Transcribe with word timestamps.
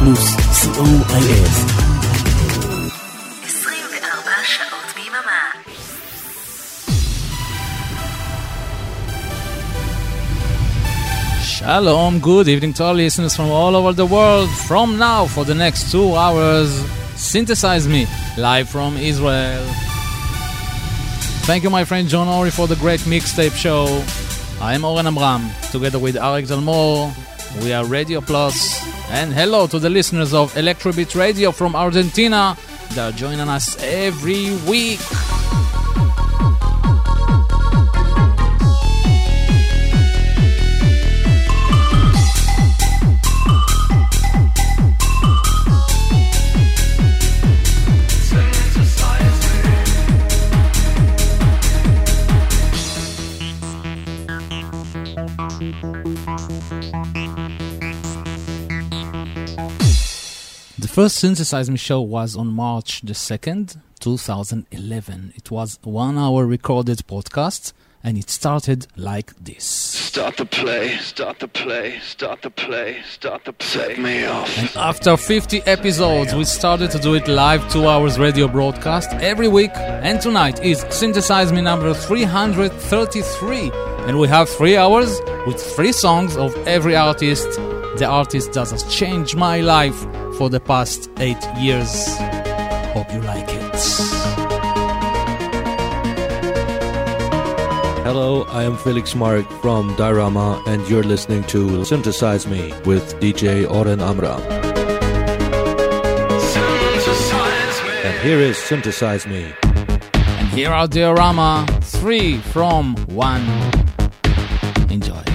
פלוס, 0.00 0.36
co.il. 0.62 1.46
24 3.46 4.32
שעות 4.44 4.94
ביממה. 4.96 5.42
Shalom, 11.42 12.20
good 12.20 12.48
evening 12.48 12.72
to 12.72 12.84
our 12.84 12.94
listeners 12.94 13.36
from 13.36 13.50
all 13.50 13.76
over 13.76 13.92
the 13.92 14.06
world. 14.06 14.48
From 14.68 14.98
now, 14.98 15.26
for 15.26 15.44
the 15.44 15.54
next 15.54 15.90
two 15.92 16.14
hours, 16.14 16.70
Synthesize 17.16 17.86
Me, 17.86 18.06
live 18.38 18.68
from 18.68 18.96
Israel. 18.96 19.64
Thank 21.48 21.64
you, 21.64 21.70
my 21.70 21.84
friend 21.84 22.08
John 22.08 22.28
Ori, 22.28 22.50
for 22.50 22.66
the 22.66 22.76
great 22.76 23.00
mixtape 23.00 23.56
show. 23.66 23.84
I 24.68 24.74
am 24.74 24.84
Oren 24.84 25.06
Amram, 25.06 25.42
together 25.70 25.98
with 25.98 26.14
Arik 26.16 26.46
Zalmor. 26.50 27.12
We 27.62 27.72
are 27.72 27.84
Radio 27.84 28.20
Plus. 28.20 28.89
and 29.13 29.33
hello 29.33 29.67
to 29.67 29.77
the 29.77 29.89
listeners 29.89 30.33
of 30.33 30.55
Electrobeat 30.55 31.15
Radio 31.15 31.51
from 31.51 31.75
Argentina. 31.75 32.55
They 32.93 33.01
are 33.01 33.11
joining 33.11 33.49
us 33.49 33.75
every 33.83 34.55
week. 34.65 34.99
First 60.91 61.15
Synthesize 61.15 61.69
Me 61.69 61.77
show 61.77 62.01
was 62.01 62.35
on 62.35 62.47
March 62.47 62.99
the 62.99 63.13
2nd, 63.13 63.77
2011. 64.01 65.31
It 65.37 65.49
was 65.49 65.79
a 65.85 65.89
one 65.89 66.17
hour 66.17 66.45
recorded 66.45 66.97
podcast 67.07 67.71
and 68.03 68.17
it 68.17 68.29
started 68.29 68.87
like 68.97 69.33
this. 69.37 69.63
Start 69.63 70.35
the 70.35 70.45
play, 70.45 70.97
start 70.97 71.39
the 71.39 71.47
play, 71.47 71.97
start 71.99 72.41
the 72.41 72.49
play, 72.49 73.01
start 73.09 73.45
the 73.45 73.53
play. 73.53 73.93
Set 73.93 73.99
me 73.99 74.25
off. 74.25 74.57
And 74.57 74.69
after 74.75 75.15
50 75.15 75.61
episodes, 75.61 76.35
we 76.35 76.43
started 76.43 76.91
to 76.91 76.99
do 76.99 77.13
it 77.13 77.25
live 77.29 77.71
two 77.71 77.87
hours 77.87 78.19
radio 78.19 78.49
broadcast 78.49 79.11
every 79.13 79.47
week. 79.47 79.71
And 79.75 80.19
tonight 80.19 80.61
is 80.61 80.85
Synthesize 80.89 81.53
Me 81.53 81.61
number 81.61 81.93
333. 81.93 83.71
And 84.07 84.19
we 84.19 84.27
have 84.27 84.49
three 84.49 84.75
hours 84.75 85.21
with 85.47 85.55
three 85.55 85.93
songs 85.93 86.35
of 86.35 86.53
every 86.67 86.97
artist. 86.97 87.47
The 87.97 88.05
artist 88.05 88.53
that 88.53 88.69
has 88.69 88.83
changed 88.93 89.35
my 89.35 89.59
life 89.61 89.99
for 90.37 90.49
the 90.49 90.59
past 90.59 91.09
eight 91.17 91.43
years. 91.59 92.17
Hope 92.93 93.11
you 93.13 93.21
like 93.21 93.47
it. 93.49 93.61
Hello, 98.03 98.43
I 98.49 98.63
am 98.63 98.77
Felix 98.77 99.13
Marc 99.15 99.49
from 99.61 99.95
Diorama, 99.95 100.61
and 100.67 100.87
you're 100.89 101.03
listening 101.03 101.43
to 101.45 101.85
Synthesize 101.85 102.47
Me 102.47 102.73
with 102.85 103.15
DJ 103.19 103.69
Oren 103.69 104.01
Amram. 104.01 104.41
And 108.03 108.19
here 108.21 108.39
is 108.39 108.57
Synthesize 108.57 109.27
Me. 109.27 109.53
And 110.13 110.47
here 110.49 110.71
are 110.71 110.87
Diorama 110.87 111.65
3 111.81 112.37
from 112.37 112.95
1. 113.07 113.47
Enjoy. 114.89 115.30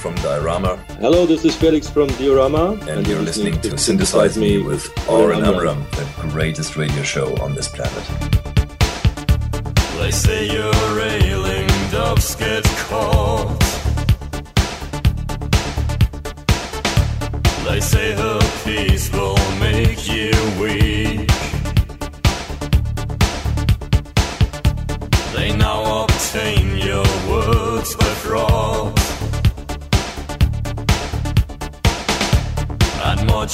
from 0.00 0.14
Diorama. 0.16 0.76
Hello, 0.98 1.26
this 1.26 1.44
is 1.44 1.54
Felix 1.54 1.88
from 1.88 2.08
Diorama. 2.16 2.72
And, 2.72 2.88
and 2.88 3.06
you're, 3.06 3.20
listening, 3.20 3.54
listening, 3.54 3.72
to 3.72 3.78
Synthesize, 3.78 4.34
Synthesize 4.34 4.38
Me 4.38 4.62
with 4.62 4.88
Oren 5.08 5.44
Amram, 5.44 5.84
the 5.90 6.28
greatest 6.30 6.74
radio 6.76 7.02
show 7.02 7.36
on 7.42 7.54
this 7.54 7.68
planet. 7.68 8.04
They 9.98 10.10
say 10.10 10.46
your 10.50 10.72
railing, 10.96 11.68
doves 11.90 12.34
get 12.34 12.64
caught. 12.88 13.60
They 17.68 17.80
say 17.80 18.12
her 18.12 18.40
peace 18.64 19.12
will 19.12 19.36
make 19.60 20.08
you 20.08 20.32
weak. 20.58 20.89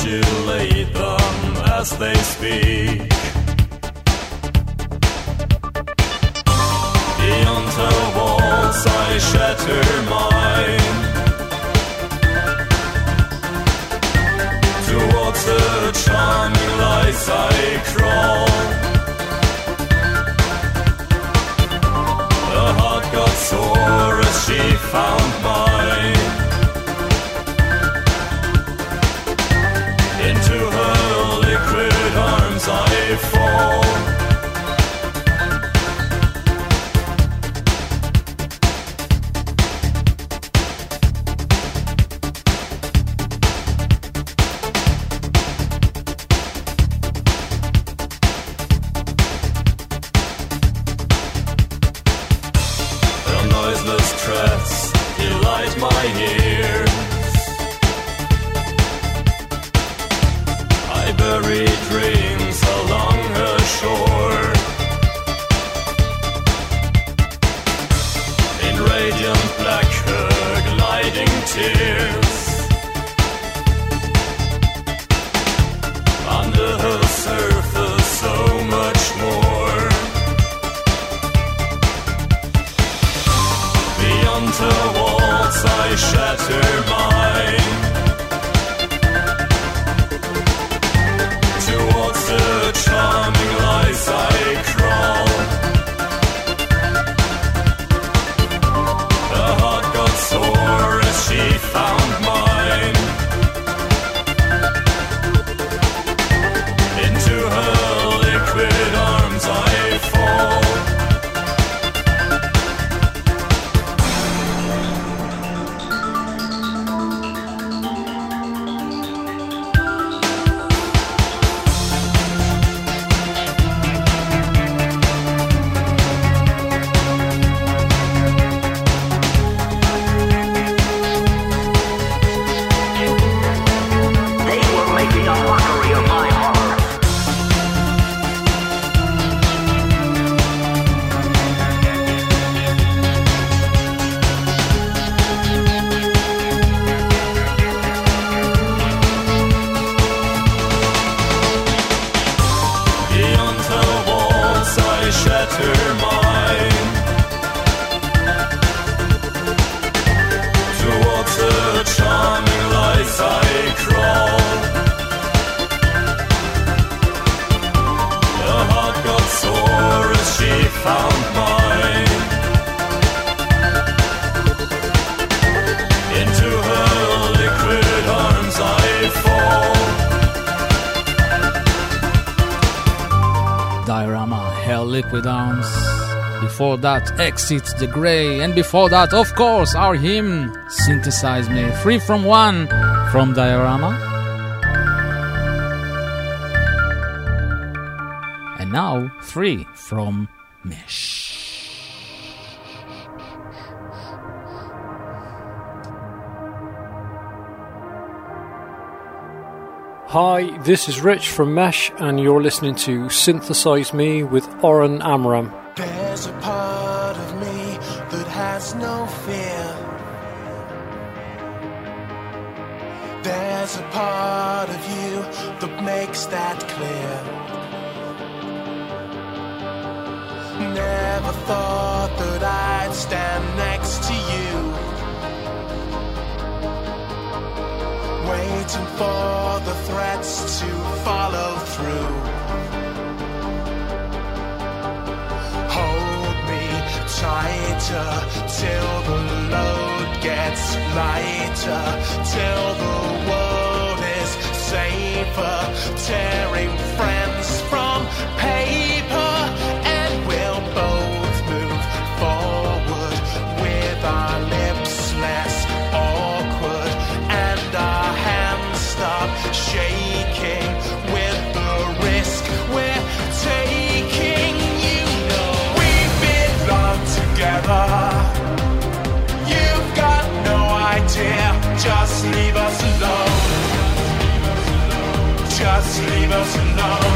modulate 0.07 0.93
them 0.93 1.57
as 1.67 1.99
they 1.99 2.15
speak. 2.15 3.36
Exit 187.19 187.65
the 187.79 187.87
Grey, 187.87 188.41
and 188.41 188.55
before 188.55 188.91
that, 188.91 189.15
of 189.15 189.35
course, 189.35 189.75
our 189.75 189.95
hymn, 189.95 190.55
Synthesize 190.69 191.49
Me, 191.49 191.71
Free 191.83 191.99
from 191.99 192.25
One, 192.25 192.69
from 193.11 193.33
Diorama. 193.33 193.97
And 198.61 198.71
now, 198.71 199.11
Free 199.23 199.67
from 199.75 200.29
Mesh. 200.63 201.33
Hi, 210.09 210.59
this 210.65 210.87
is 210.89 211.01
Rich 211.01 211.31
from 211.31 211.55
Mesh, 211.55 211.91
and 211.99 212.21
you're 212.21 212.43
listening 212.43 212.75
to 212.77 213.09
Synthesize 213.09 213.95
Me 213.95 214.23
with 214.23 214.47
Oren 214.63 215.01
Amram. 215.01 215.51
clear. 226.77 227.15
Never 230.85 231.33
thought 231.49 232.13
that 232.21 232.43
I'd 232.43 232.95
stand 233.05 233.45
next 233.65 233.97
to 234.09 234.15
you, 234.33 234.53
waiting 238.33 238.89
for 239.01 239.31
the 239.69 239.77
threats 239.89 240.33
to 240.61 240.71
follow 241.07 241.51
through. 241.75 242.15
Hold 245.79 246.37
me 246.51 246.67
tighter 247.23 248.11
till 248.61 248.93
the 249.09 249.21
load 249.55 250.09
gets 250.29 250.65
lighter, 251.01 251.85
till 252.35 252.67
the 252.83 252.97
world 253.29 253.46
safer, 254.67 255.95
tearing 255.97 256.77
friends. 256.97 257.26
leave 285.95 286.33
us 286.33 286.57
alone. 286.57 287.16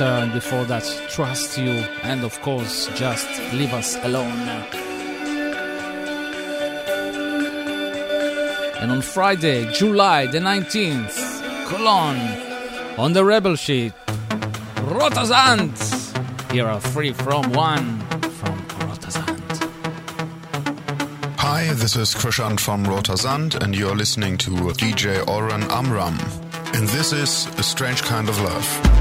And 0.00 0.32
before 0.32 0.64
that, 0.66 0.84
Trust 1.08 1.58
You, 1.58 1.72
and 2.04 2.22
of 2.22 2.40
course, 2.40 2.88
Just 2.94 3.26
Leave 3.52 3.72
Us 3.72 3.96
Alone. 4.04 4.48
And 8.78 8.92
on 8.92 9.02
Friday, 9.02 9.72
July 9.72 10.26
the 10.26 10.38
19th, 10.38 11.66
Cologne, 11.66 12.20
on 12.96 13.12
the 13.12 13.24
Rebel 13.24 13.56
Sheet, 13.56 13.92
Rotersand. 14.86 15.72
Here 16.52 16.66
are 16.66 16.80
three 16.80 17.12
from 17.12 17.50
one 17.52 17.98
from 18.38 18.56
Rotersand. 18.86 19.70
Hi, 21.38 21.72
this 21.72 21.96
is 21.96 22.14
Krischan 22.14 22.60
from 22.60 22.84
Rotersand, 22.84 23.56
and 23.56 23.74
you're 23.74 23.96
listening 23.96 24.38
to 24.38 24.50
DJ 24.50 25.26
Oren 25.26 25.64
Amram. 25.72 26.16
And 26.74 26.86
this 26.88 27.12
is 27.12 27.46
A 27.58 27.64
Strange 27.64 28.02
Kind 28.02 28.28
of 28.28 28.40
Love. 28.40 28.97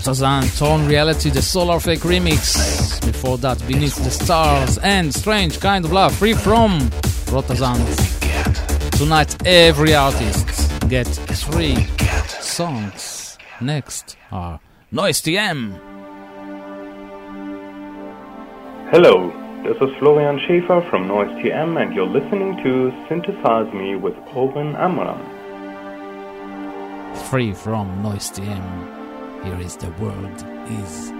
Rotersand, 0.00 0.58
Torn 0.58 0.88
Reality, 0.88 1.28
the 1.28 1.42
Solar 1.42 1.78
Fake 1.78 2.00
remix. 2.00 3.04
Before 3.04 3.36
that, 3.36 3.58
Beneath 3.66 3.96
the 3.96 4.10
Stars 4.10 4.78
and 4.78 5.14
Strange 5.14 5.60
Kind 5.60 5.84
of 5.84 5.92
Love, 5.92 6.14
free 6.14 6.32
from 6.32 6.80
Rotersand. 7.26 7.84
Tonight, 8.92 9.46
every 9.46 9.94
artist 9.94 10.46
get 10.88 11.06
three 11.06 11.76
songs. 12.40 13.36
Next 13.60 14.16
are 14.32 14.60
Noyce 14.90 15.20
TM. 15.20 15.78
Hello, 18.90 19.28
this 19.64 19.76
is 19.82 19.94
Florian 19.98 20.38
Schäfer 20.38 20.88
from 20.88 21.08
Noyce 21.08 21.42
TM, 21.42 21.78
and 21.78 21.94
you're 21.94 22.06
listening 22.06 22.56
to 22.64 22.90
Synthesize 23.06 23.70
Me 23.74 23.96
with 23.96 24.14
Oren 24.34 24.74
Amram. 24.76 25.20
Free 27.28 27.52
from 27.52 28.02
Noyce 28.02 28.30
TM. 28.30 28.99
Here 29.42 29.58
is 29.58 29.76
the 29.76 29.90
world 29.92 30.44
is 30.68 31.19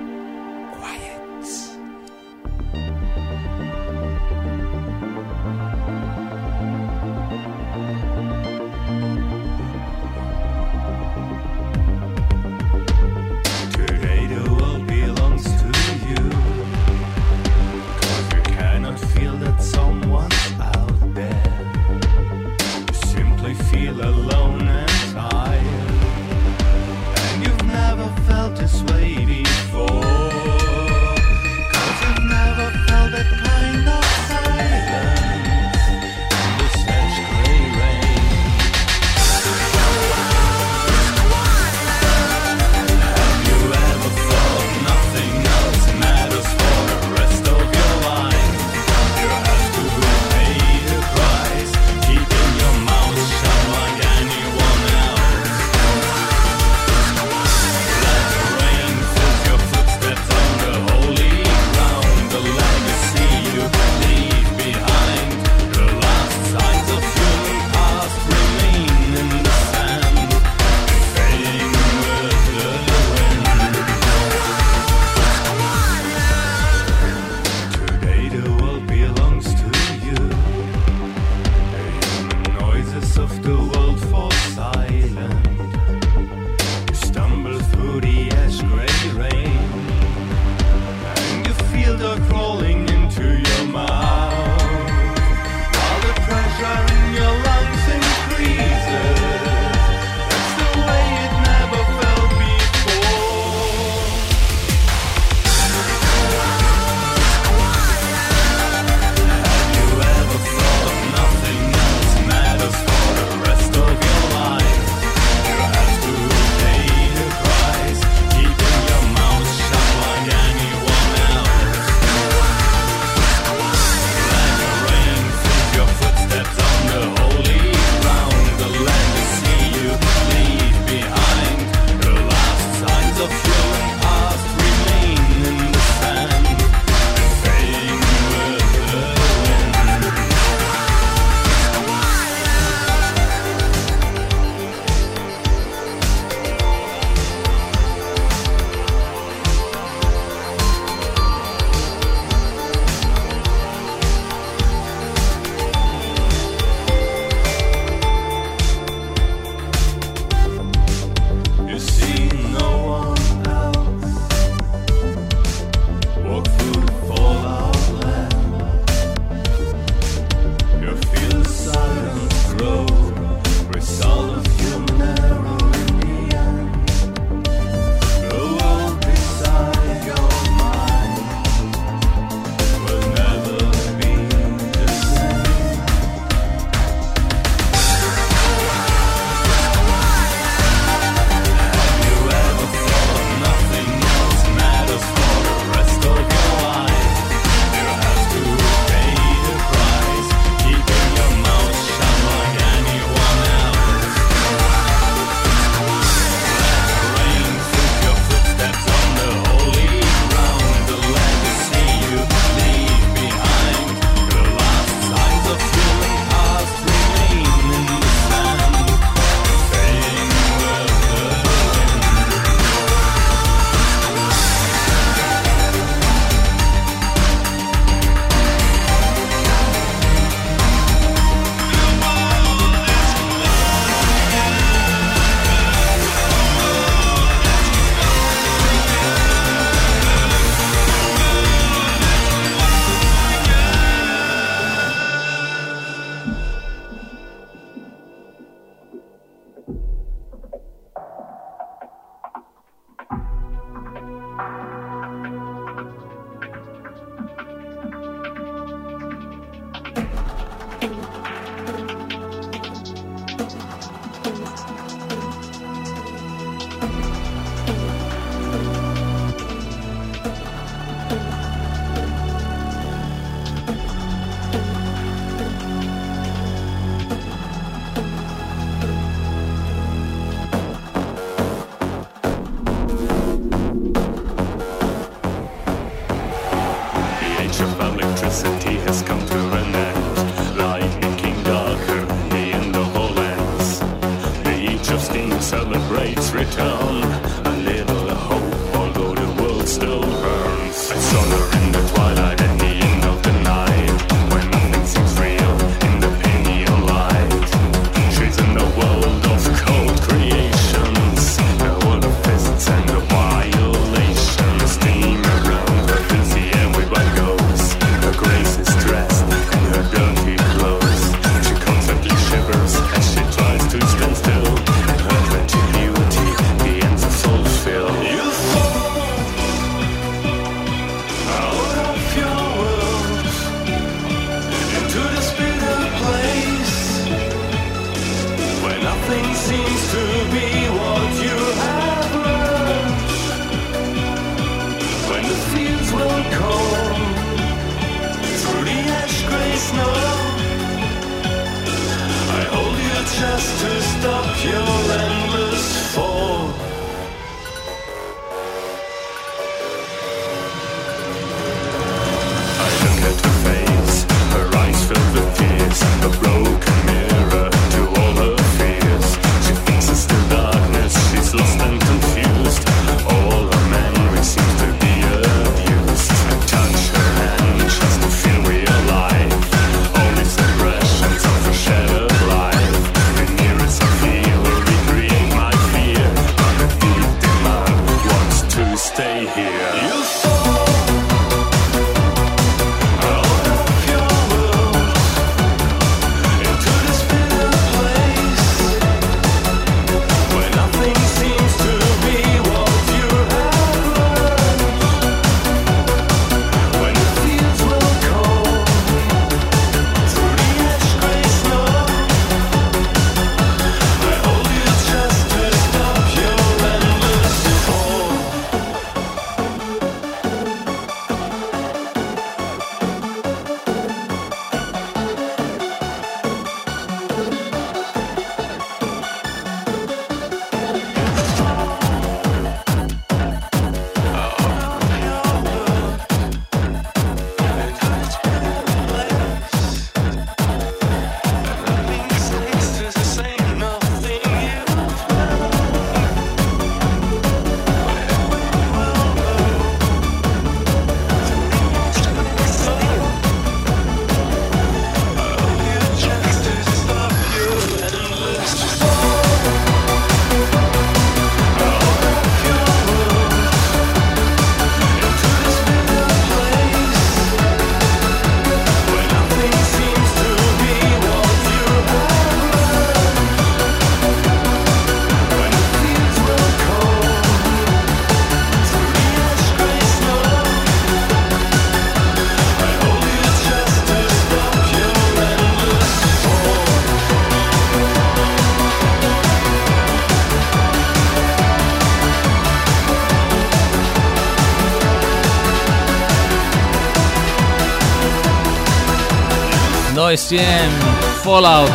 Fallout. 501.23 501.69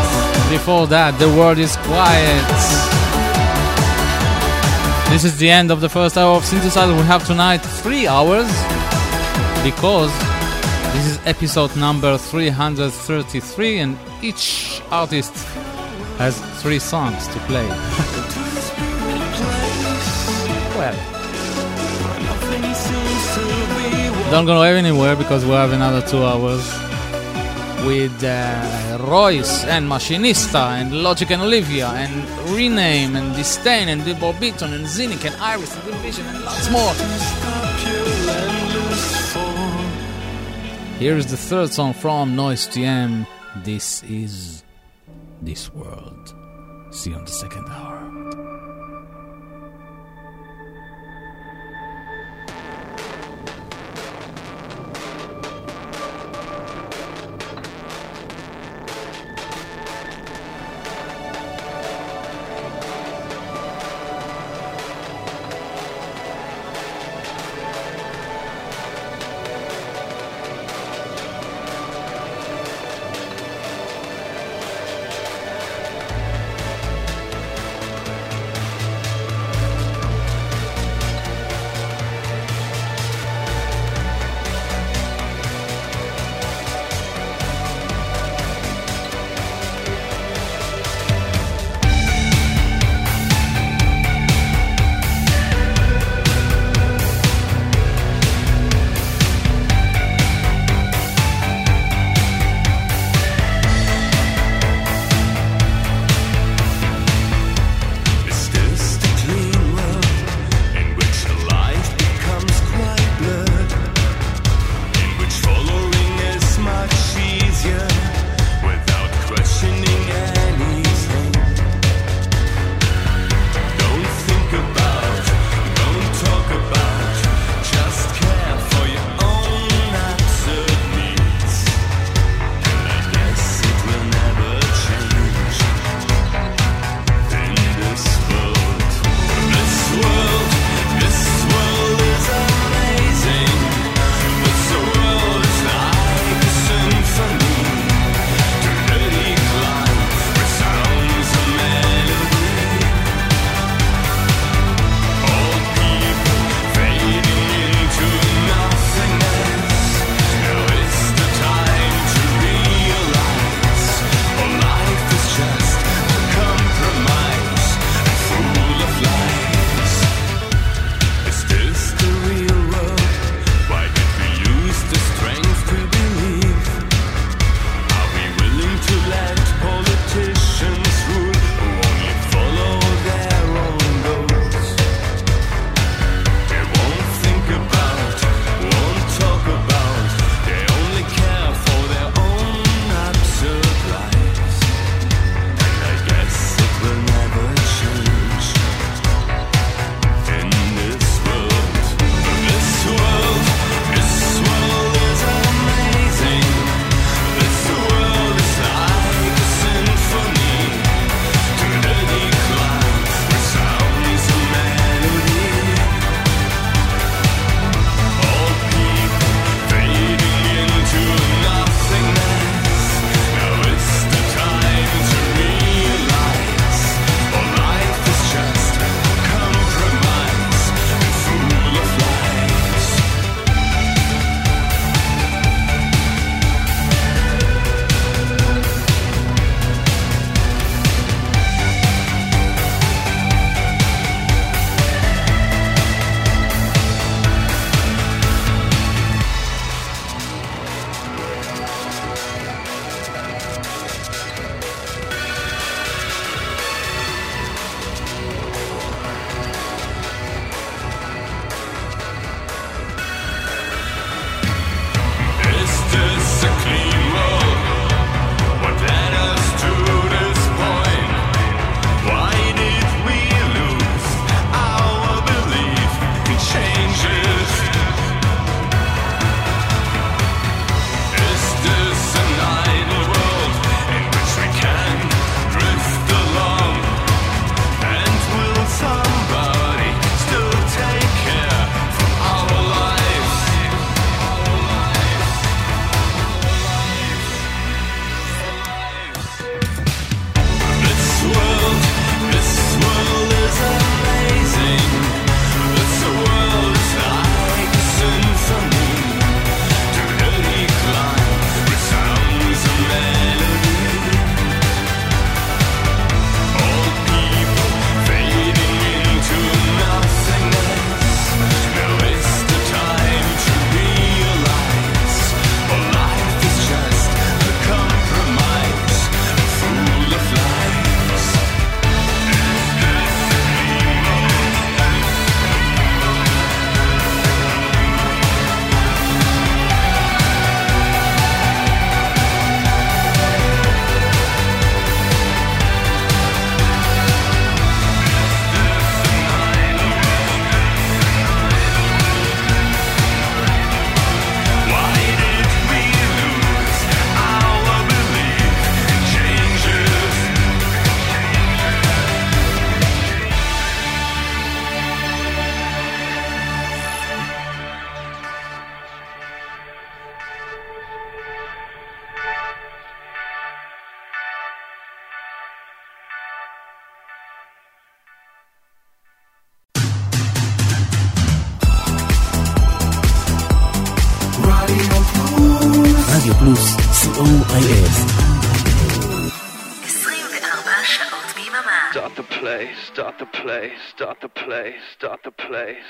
Before 0.50 0.88
that, 0.88 1.18
the 1.20 1.30
world 1.30 1.58
is 1.58 1.78
quiet. 1.78 2.44
This 5.10 5.24
is 5.24 5.38
the 5.38 5.50
end 5.50 5.72
of 5.72 5.80
the 5.80 5.88
first 5.88 6.18
hour 6.18 6.36
of 6.36 6.44
Synthesize 6.44 6.90
Me. 6.90 6.96
We 6.98 7.04
have 7.04 7.26
tonight 7.26 7.60
three 7.60 8.08
hours 8.08 8.52
because 9.64 10.12
this 10.94 11.06
is 11.12 11.20
episode 11.26 11.78
number 11.78 12.18
333 12.18 13.80
and 13.80 13.98
each 14.22 14.82
artist 14.92 15.34
has 16.18 16.38
three 16.62 16.80
songs 16.80 17.28
to 17.30 17.40
play. 17.48 17.66
well, 20.76 20.96
don't 24.30 24.46
go 24.46 24.62
anywhere 24.62 25.16
because 25.16 25.46
we 25.46 25.52
have 25.52 25.72
another 25.72 26.02
two 26.06 26.22
hours 26.26 26.85
with 27.86 28.24
uh, 28.24 28.98
Royce 29.02 29.64
and 29.66 29.88
Machinista 29.88 30.82
and 30.82 31.04
Logic 31.04 31.30
and 31.30 31.42
Olivia 31.42 31.88
and 31.90 32.14
Rename 32.50 33.16
and 33.16 33.36
Disdain 33.36 33.90
and 33.90 34.02
Dibbo 34.02 34.38
Beaton 34.40 34.74
and 34.74 34.86
Zinnik 34.86 35.24
and 35.26 35.36
Iris 35.36 35.76
and 35.76 35.86
Division 35.86 36.26
and 36.26 36.44
lots 36.44 36.70
more. 36.72 36.94
Here 40.98 41.16
is 41.18 41.28
the 41.28 41.38
third 41.38 41.72
song 41.72 41.94
from 41.94 42.36
Noyce 42.36 42.68
TM. 42.68 43.28
This 43.64 44.02
is 44.04 44.64
This 45.42 45.72
World. 45.74 45.85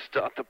Stop 0.09 0.35
the 0.35 0.44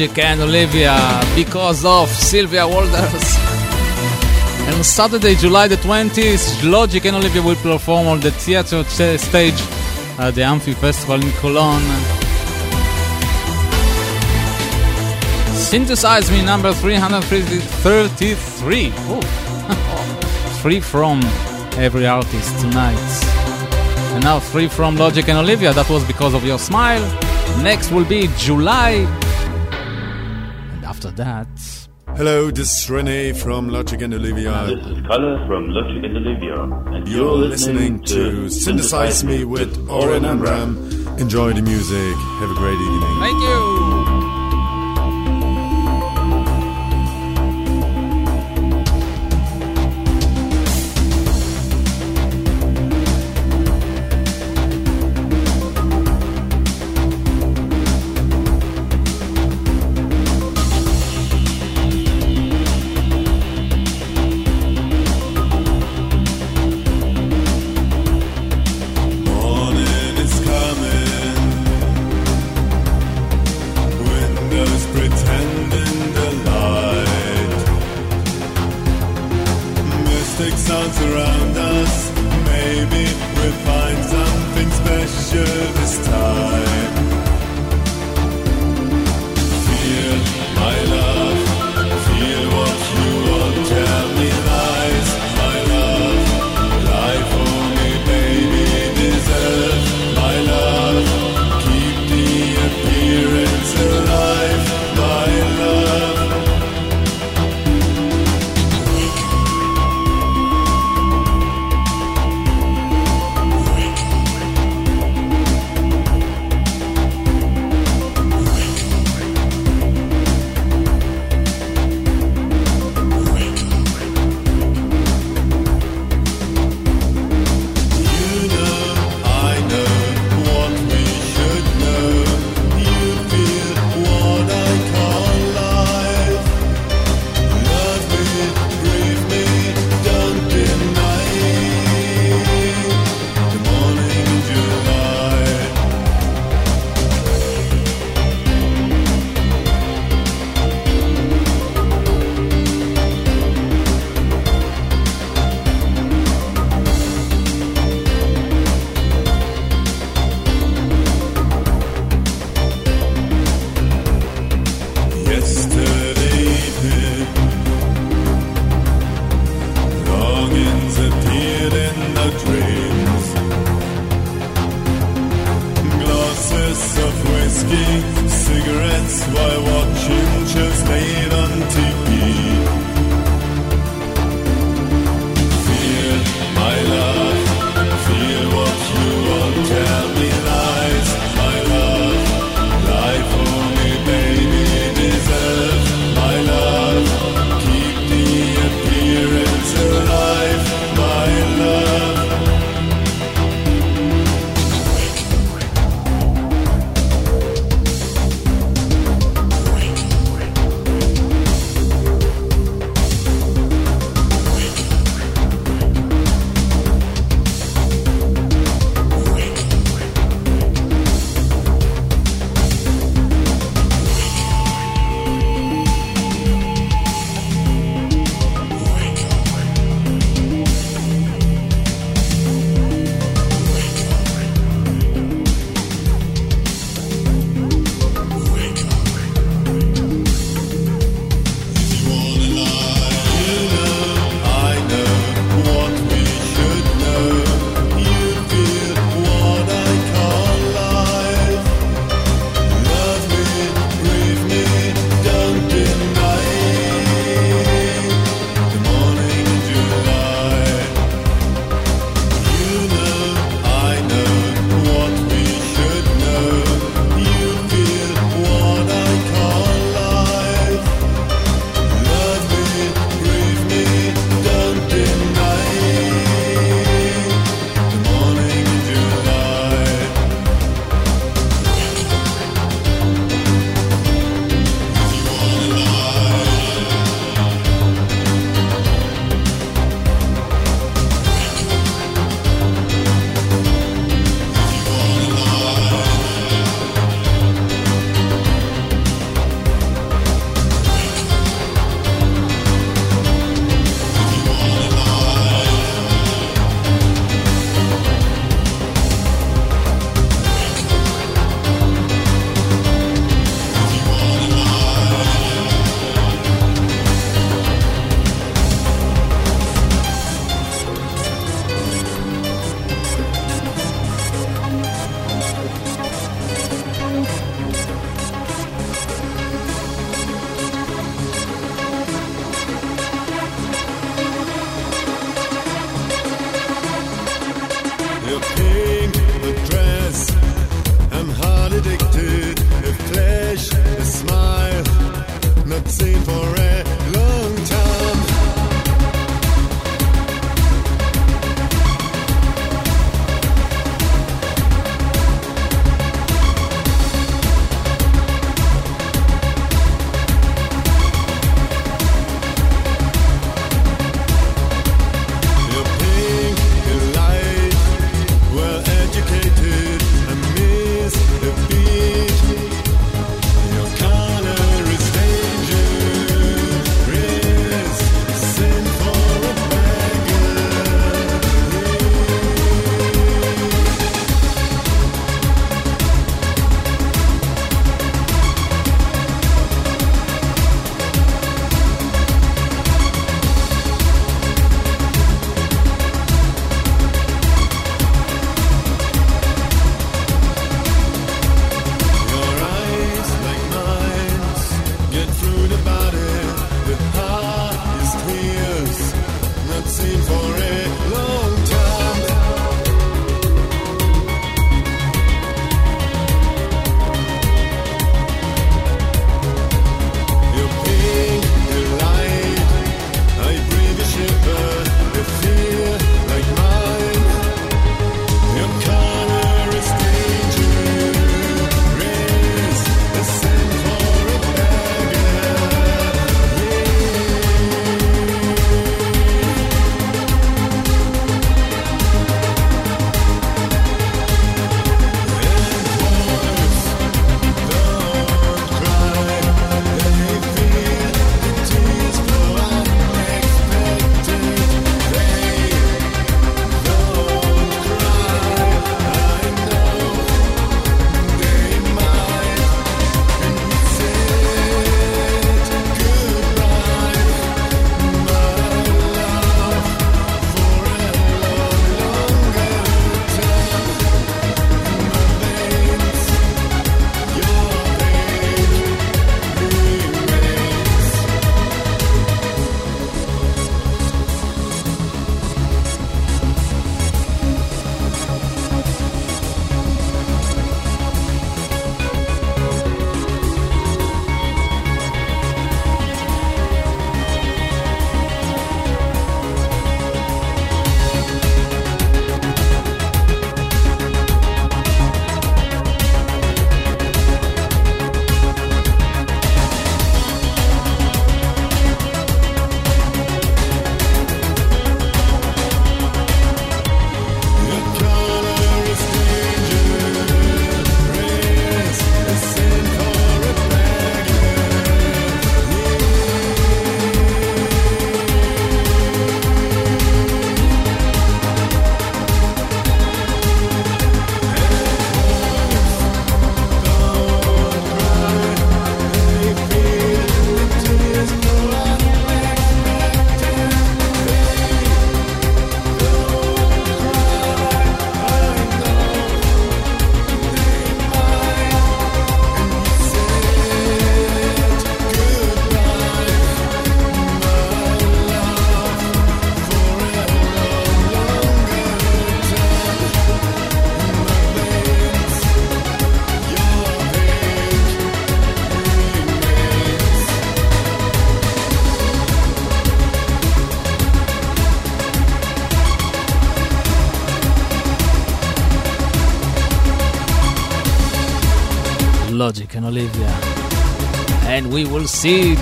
Logic 0.00 0.24
and 0.24 0.40
Olivia 0.40 0.96
because 1.36 1.84
of 1.84 2.08
Sylvia 2.08 2.66
Walders. 2.66 3.36
And 4.66 4.86
Saturday, 4.86 5.34
July 5.34 5.68
the 5.68 5.76
20th, 5.76 6.64
Logic 6.64 7.04
and 7.04 7.16
Olivia 7.16 7.42
will 7.42 7.56
perform 7.56 8.06
on 8.06 8.20
the 8.20 8.30
theater 8.30 8.82
stage 8.84 9.60
at 10.18 10.34
the 10.34 10.42
Amphi 10.42 10.72
Festival 10.72 11.20
in 11.20 11.30
Cologne. 11.32 11.82
Synthesize 15.54 16.30
Me 16.30 16.42
number 16.46 16.72
333. 16.72 18.90
Free 20.62 20.80
from 20.80 21.20
every 21.76 22.06
artist 22.06 22.58
tonight. 22.60 22.96
And 24.14 24.24
now 24.24 24.40
free 24.40 24.68
from 24.68 24.96
Logic 24.96 25.28
and 25.28 25.36
Olivia, 25.36 25.74
that 25.74 25.90
was 25.90 26.04
because 26.04 26.32
of 26.32 26.42
your 26.42 26.58
smile. 26.58 27.04
Next 27.62 27.90
will 27.90 28.06
be 28.06 28.30
July 28.38 29.06
after 31.10 31.24
that. 31.24 32.16
Hello, 32.16 32.50
this 32.50 32.82
is 32.82 32.90
Rene 32.90 33.32
from 33.32 33.68
Logic 33.68 34.00
and 34.02 34.14
Olivia. 34.14 34.52
And 34.52 34.80
this 34.80 34.98
is 34.98 35.06
Kalle 35.06 35.46
from 35.46 35.68
Logic 35.68 36.04
and 36.04 36.16
Olivia. 36.16 36.62
And 36.62 37.08
you're, 37.08 37.18
you're 37.18 37.36
listening, 37.36 38.00
listening, 38.00 38.04
to 38.04 38.50
Synthesize, 38.50 39.24
Me 39.24 39.44
with 39.44 39.88
Oren 39.88 40.24
Amram. 40.24 40.76
Enjoy 41.18 41.52
the 41.52 41.62
music. 41.62 42.16
Have 42.40 42.50
a 42.50 42.54
great 42.54 42.74
evening. 42.74 43.20
Thank 43.20 43.42
you. 43.42 43.89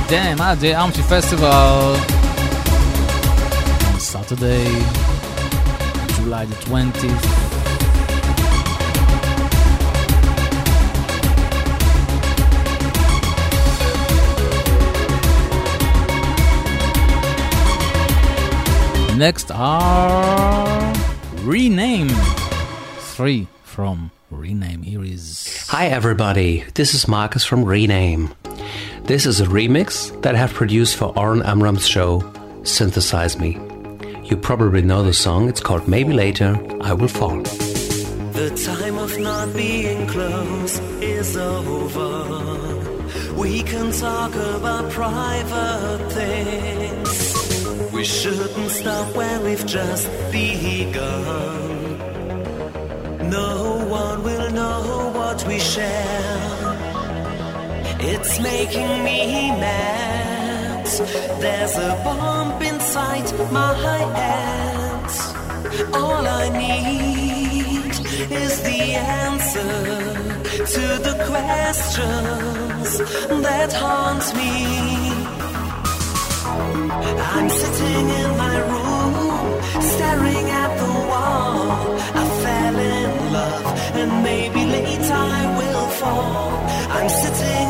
Them 0.09 0.41
at 0.41 0.59
the 0.59 0.73
Amphi 0.73 1.03
Festival 1.03 1.47
on 3.93 4.01
Saturday, 4.01 4.65
July 6.17 6.47
the 6.47 6.55
20th. 6.65 7.59
Next 19.19 19.51
are 19.51 20.95
Rename. 21.43 22.09
Three 22.99 23.49
from 23.65 24.11
Rename. 24.31 24.83
Here 24.83 25.05
is. 25.05 25.67
Hi 25.69 25.89
everybody, 25.89 26.65
this 26.75 26.95
is 26.95 27.07
Marcus 27.07 27.45
from 27.45 27.65
Rename. 27.65 28.33
This 29.09 29.25
is 29.25 29.41
a 29.41 29.47
remix 29.47 30.13
that 30.21 30.35
I 30.35 30.39
have 30.39 30.53
produced 30.53 30.97
for 30.97 31.19
Oren 31.19 31.41
Amram's 31.41 31.89
show, 31.89 32.23
Synthesize 32.63 33.39
Me. 33.39 33.59
You 34.23 34.37
probably 34.37 34.83
know 34.83 35.03
the 35.03 35.15
song, 35.15 35.49
it's 35.49 35.63
called 35.63 35.89
Maybe 35.89 36.13
Later 36.13 36.61
I 36.83 36.93
Will 36.93 37.09
Fall. 37.09 37.41
The 37.41 38.51
time 38.67 38.99
of 38.99 39.19
not 39.19 39.55
being 39.55 40.07
close 40.09 40.79
is 41.01 41.39
over. 41.39 43.35
We 43.35 43.63
can 43.63 43.93
talk 43.93 44.35
about 44.35 44.91
private 44.91 46.13
things. 46.13 47.91
We 47.91 48.05
shouldn't 48.05 48.71
stop 48.71 49.17
where 49.17 49.41
we've 49.41 49.65
just 49.65 50.07
begun. 50.31 51.99
No 53.31 53.87
one 53.89 54.23
will 54.23 54.51
know 54.51 55.13
what 55.15 55.47
we 55.47 55.59
share. 55.61 56.58
It's 58.01 58.39
making 58.41 59.05
me 59.05 59.51
mad. 59.51 60.87
There's 61.41 61.77
a 61.77 62.01
bomb 62.05 62.63
inside 62.63 63.29
my 63.51 63.75
head. 64.17 65.11
All 65.95 66.27
I 66.27 66.49
need 66.65 67.93
is 68.43 68.63
the 68.63 68.81
answer 68.95 69.75
to 70.75 70.85
the 71.07 71.15
questions 71.31 72.99
that 73.45 73.73
haunt 73.73 74.27
me. 74.37 74.55
I'm 77.35 77.49
sitting 77.51 78.09
in 78.21 78.31
my 78.45 78.57
room, 78.73 79.63
staring 79.83 80.49
at 80.63 80.73
the 80.83 80.93
wall. 81.11 81.99
I 82.21 82.25
fell 82.43 82.79
in 82.79 83.33
love, 83.33 83.67
and 84.01 84.23
maybe 84.23 84.65
later 84.67 85.15
I 85.15 85.59
will 85.59 85.87
fall. 86.01 86.49
I'm 86.97 87.09
sitting 87.09 87.68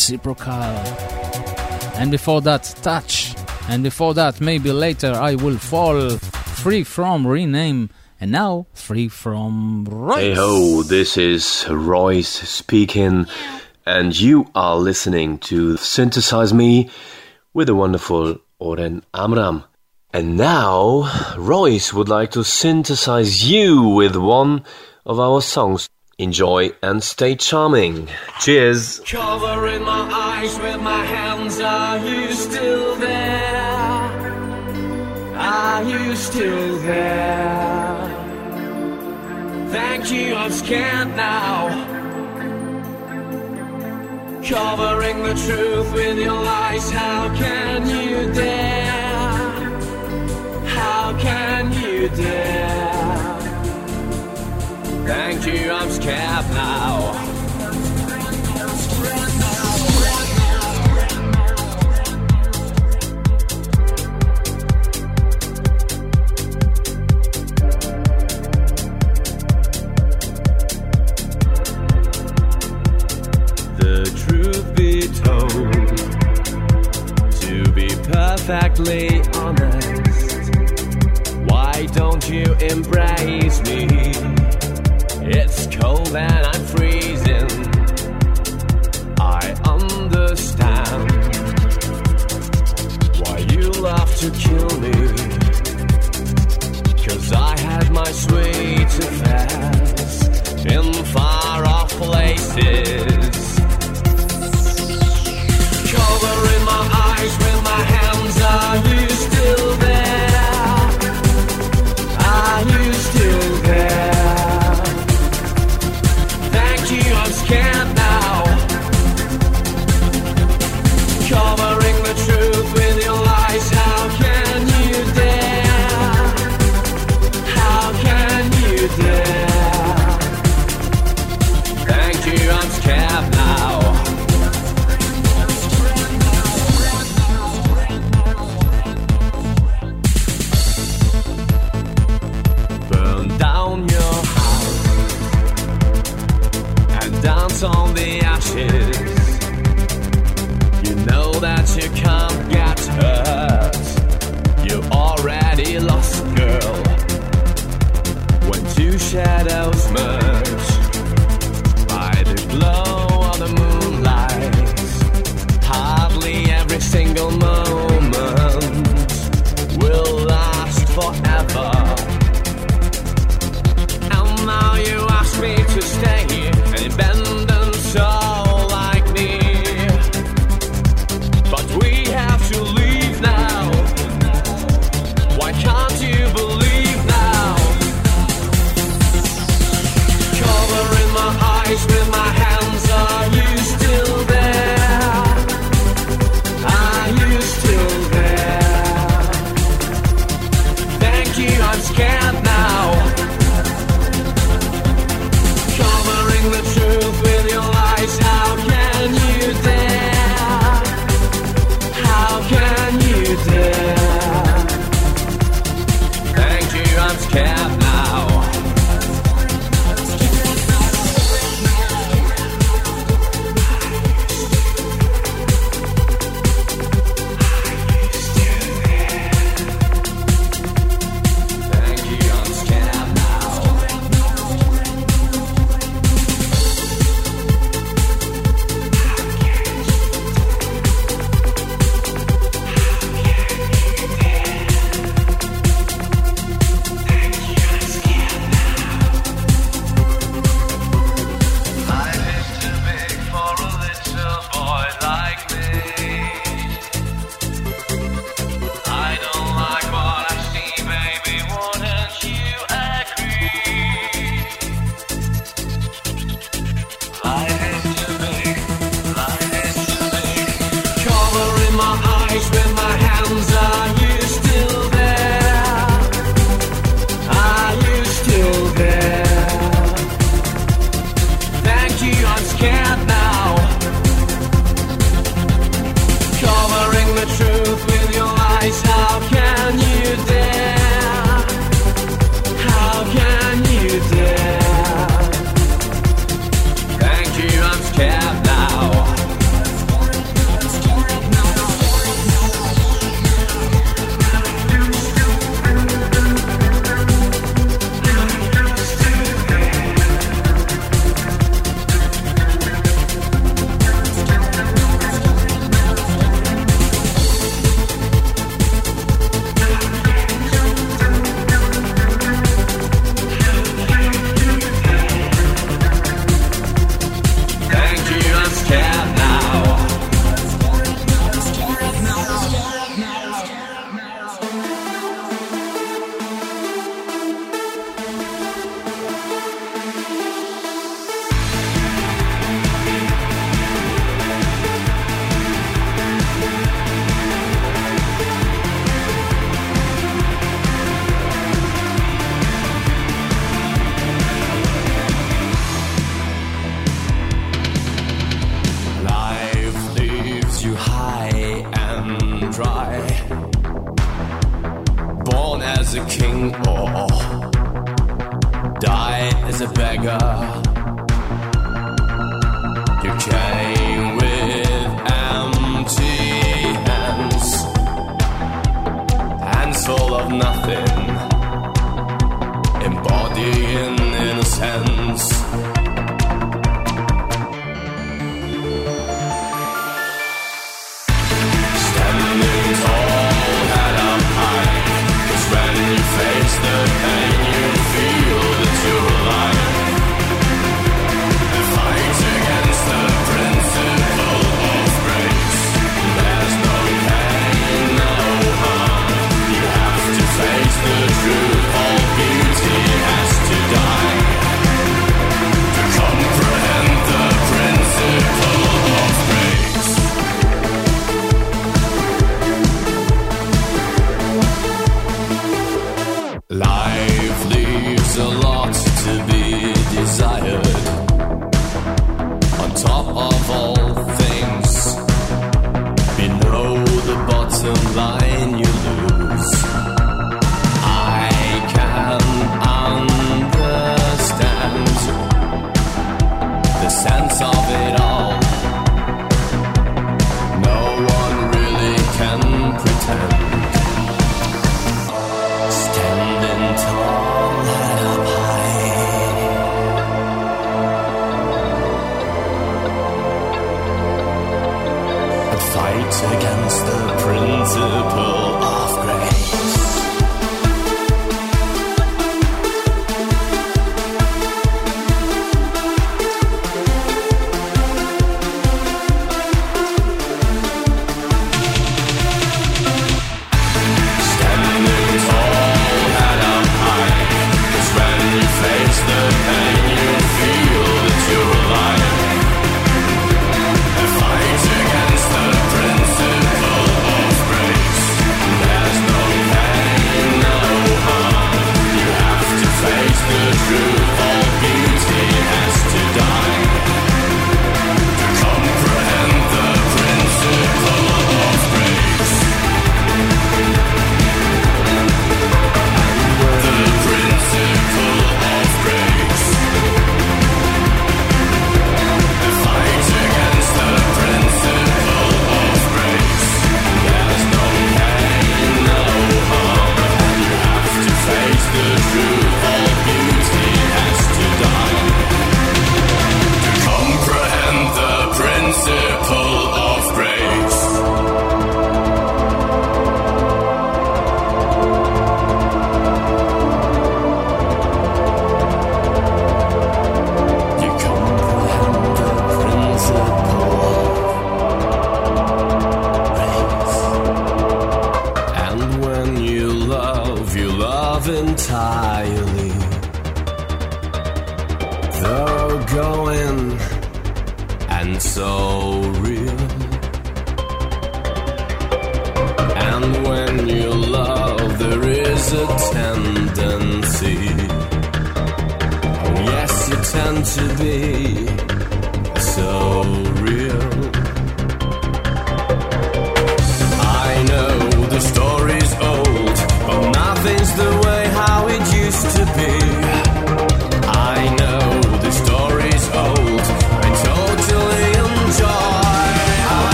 Reciprocal. 0.00 0.54
And 2.00 2.10
before 2.10 2.40
that, 2.40 2.62
Touch. 2.80 3.34
And 3.68 3.82
before 3.82 4.14
that, 4.14 4.40
maybe 4.40 4.72
later 4.72 5.12
I 5.12 5.34
will 5.34 5.58
fall. 5.58 6.16
Free 6.62 6.84
from 6.84 7.26
Rename. 7.26 7.90
And 8.18 8.32
now, 8.32 8.66
free 8.72 9.08
from 9.08 9.84
Royce. 9.84 10.20
Hey 10.20 10.34
ho, 10.34 10.82
this 10.82 11.18
is 11.18 11.66
Royce 11.68 12.30
speaking, 12.30 13.26
and 13.84 14.18
you 14.18 14.46
are 14.54 14.76
listening 14.76 15.36
to 15.50 15.76
Synthesize 15.76 16.54
Me 16.54 16.88
with 17.52 17.66
the 17.66 17.74
wonderful 17.74 18.38
Oren 18.58 19.04
Amram. 19.12 19.64
And 20.14 20.38
now, 20.38 21.12
Royce 21.36 21.92
would 21.92 22.08
like 22.08 22.30
to 22.30 22.42
synthesize 22.42 23.50
you 23.50 23.82
with 23.82 24.16
one 24.16 24.64
of 25.04 25.20
our 25.20 25.42
songs. 25.42 25.89
Enjoy 26.20 26.70
and 26.82 27.02
stay 27.02 27.34
charming. 27.34 28.06
Cheers! 28.40 29.00
Covering 29.06 29.82
my 29.84 30.02
eyes 30.12 30.58
with 30.58 30.82
my 30.82 31.02
hands, 31.02 31.58
are 31.60 31.96
you 31.96 32.30
still 32.32 32.94
there? 32.96 34.02
Are 35.34 35.82
you 35.82 36.14
still 36.14 36.78
there? 36.80 38.06
Thank 39.70 40.12
you, 40.12 40.34
I'm 40.34 40.52
scared 40.52 41.08
now. 41.16 41.68
Covering 44.44 45.22
the 45.22 45.34
truth 45.46 45.90
with 45.94 46.18
your 46.18 46.34
lies, 46.34 46.90
how 46.90 47.34
can 47.34 47.88
you 47.88 48.30
dare? 48.34 49.38
How 50.66 51.18
can 51.18 51.72
you 51.72 52.10
dare? 52.10 52.79
Thank 55.06 55.46
you, 55.46 55.70
I'm 55.70 55.90
scared 55.90 56.50
now. 56.50 57.12
The 73.78 74.04
truth 74.24 74.76
be 74.76 75.08
told, 75.24 75.50
to 77.40 77.72
be 77.72 77.88
perfectly 78.12 79.20
honest, 79.34 80.54
why 81.50 81.86
don't 81.94 82.28
you 82.28 82.54
embrace 82.54 83.60
me? 83.62 84.29
It's 85.32 85.68
cold 85.76 86.16
and 86.16 86.44
I'm 86.44 86.64
freezing. 86.64 87.48
I 89.20 89.54
understand 89.64 91.08
why 93.20 93.38
you 93.52 93.70
love 93.70 94.12
to 94.16 94.30
kill 94.32 94.80
me. 94.80 94.90
Cause 97.06 97.32
I 97.32 97.56
had 97.60 97.92
my 97.92 98.10
in 100.66 100.92
far 101.04 101.64
off 101.64 101.90
places. 101.90 103.39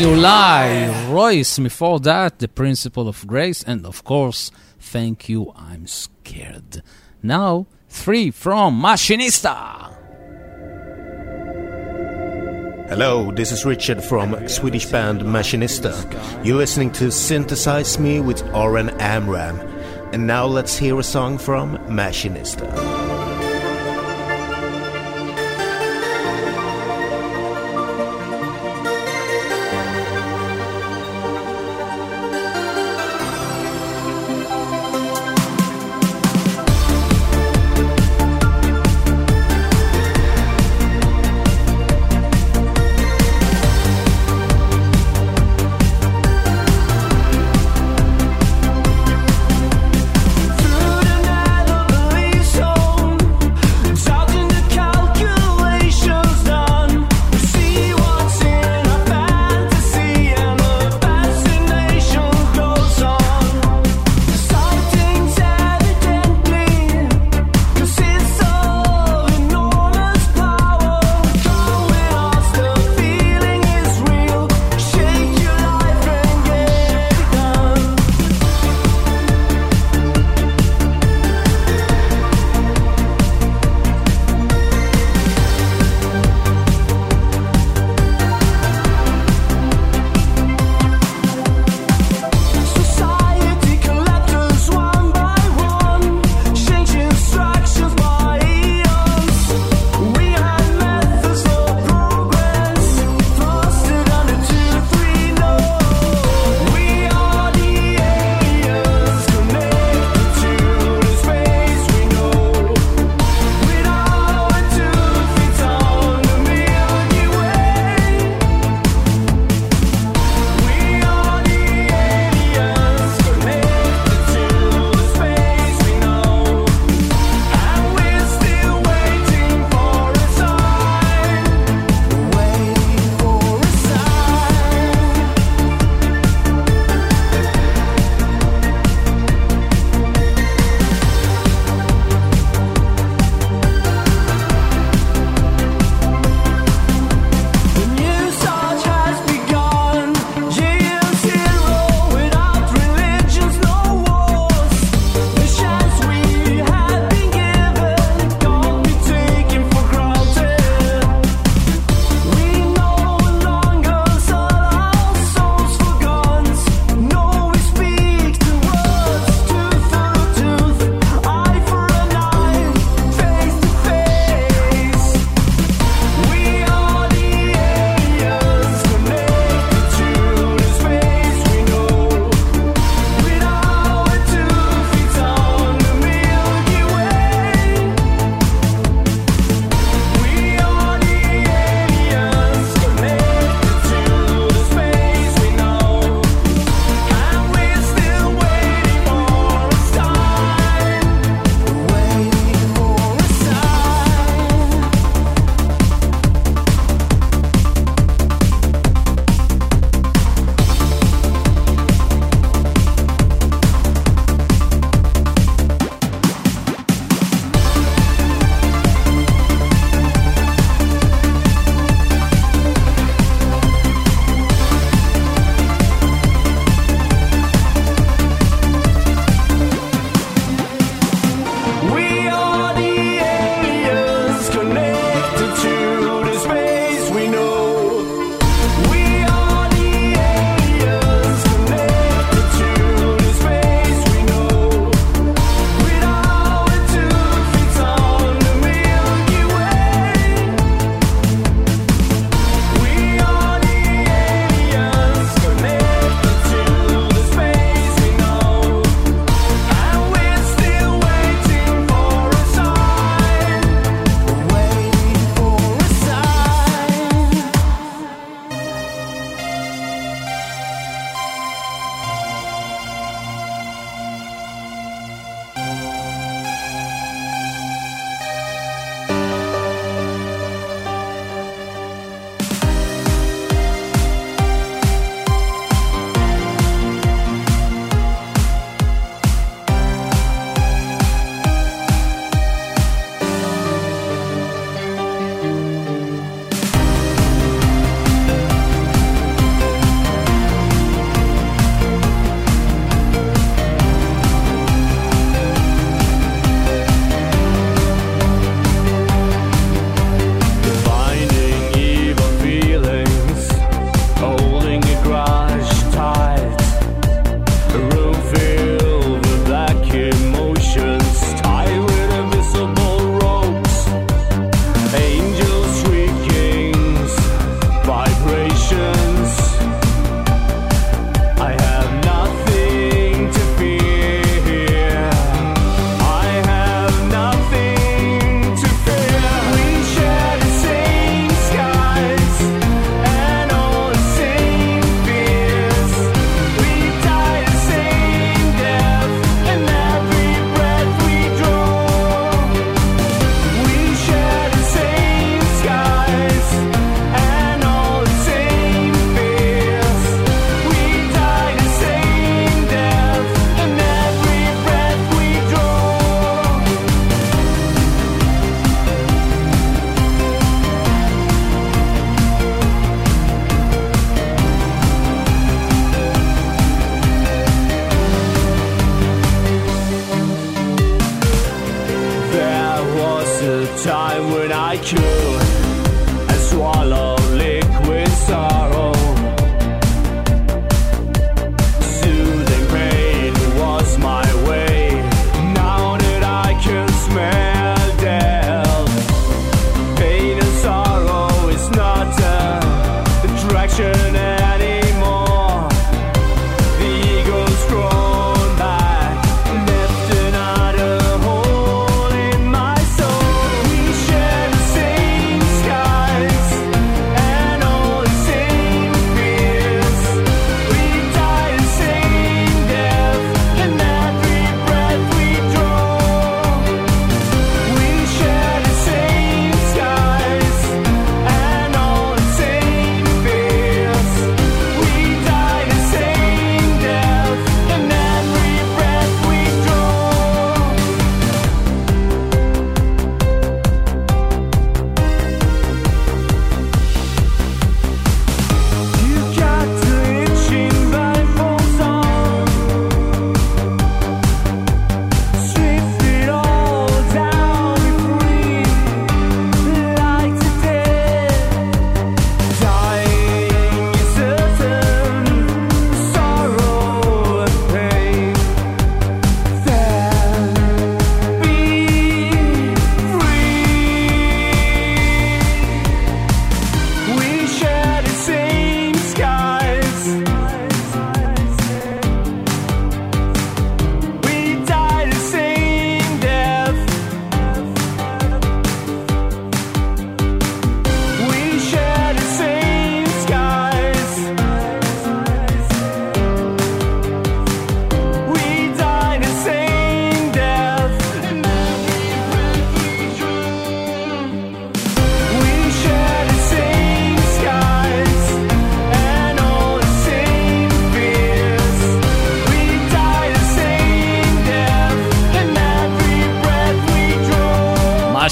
You 0.00 0.16
lie. 0.16 1.08
Royce, 1.10 1.58
before 1.58 2.00
that, 2.00 2.38
The 2.38 2.48
Principle 2.48 3.06
of 3.06 3.26
Grace, 3.26 3.62
and 3.62 3.84
of 3.84 4.02
course, 4.02 4.50
Thank 4.78 5.28
You, 5.28 5.52
I'm 5.54 5.86
Scared. 5.86 6.82
Now, 7.22 7.66
three 7.88 8.30
from 8.30 8.80
Machinista. 8.80 9.94
Hello, 12.88 13.30
this 13.30 13.52
is 13.52 13.66
Richard 13.66 14.02
from 14.02 14.48
Swedish 14.48 14.86
band 14.86 15.20
Machinista. 15.20 15.92
You're 16.44 16.56
listening 16.56 16.92
to 16.92 17.10
Synthesize 17.10 17.98
Me 17.98 18.20
with 18.20 18.42
Oren 18.54 18.88
Amram. 19.00 19.60
And 20.12 20.26
now 20.26 20.46
let's 20.46 20.78
hear 20.78 20.98
a 20.98 21.02
song 21.02 21.36
from 21.36 21.76
Machinista. 21.88 22.89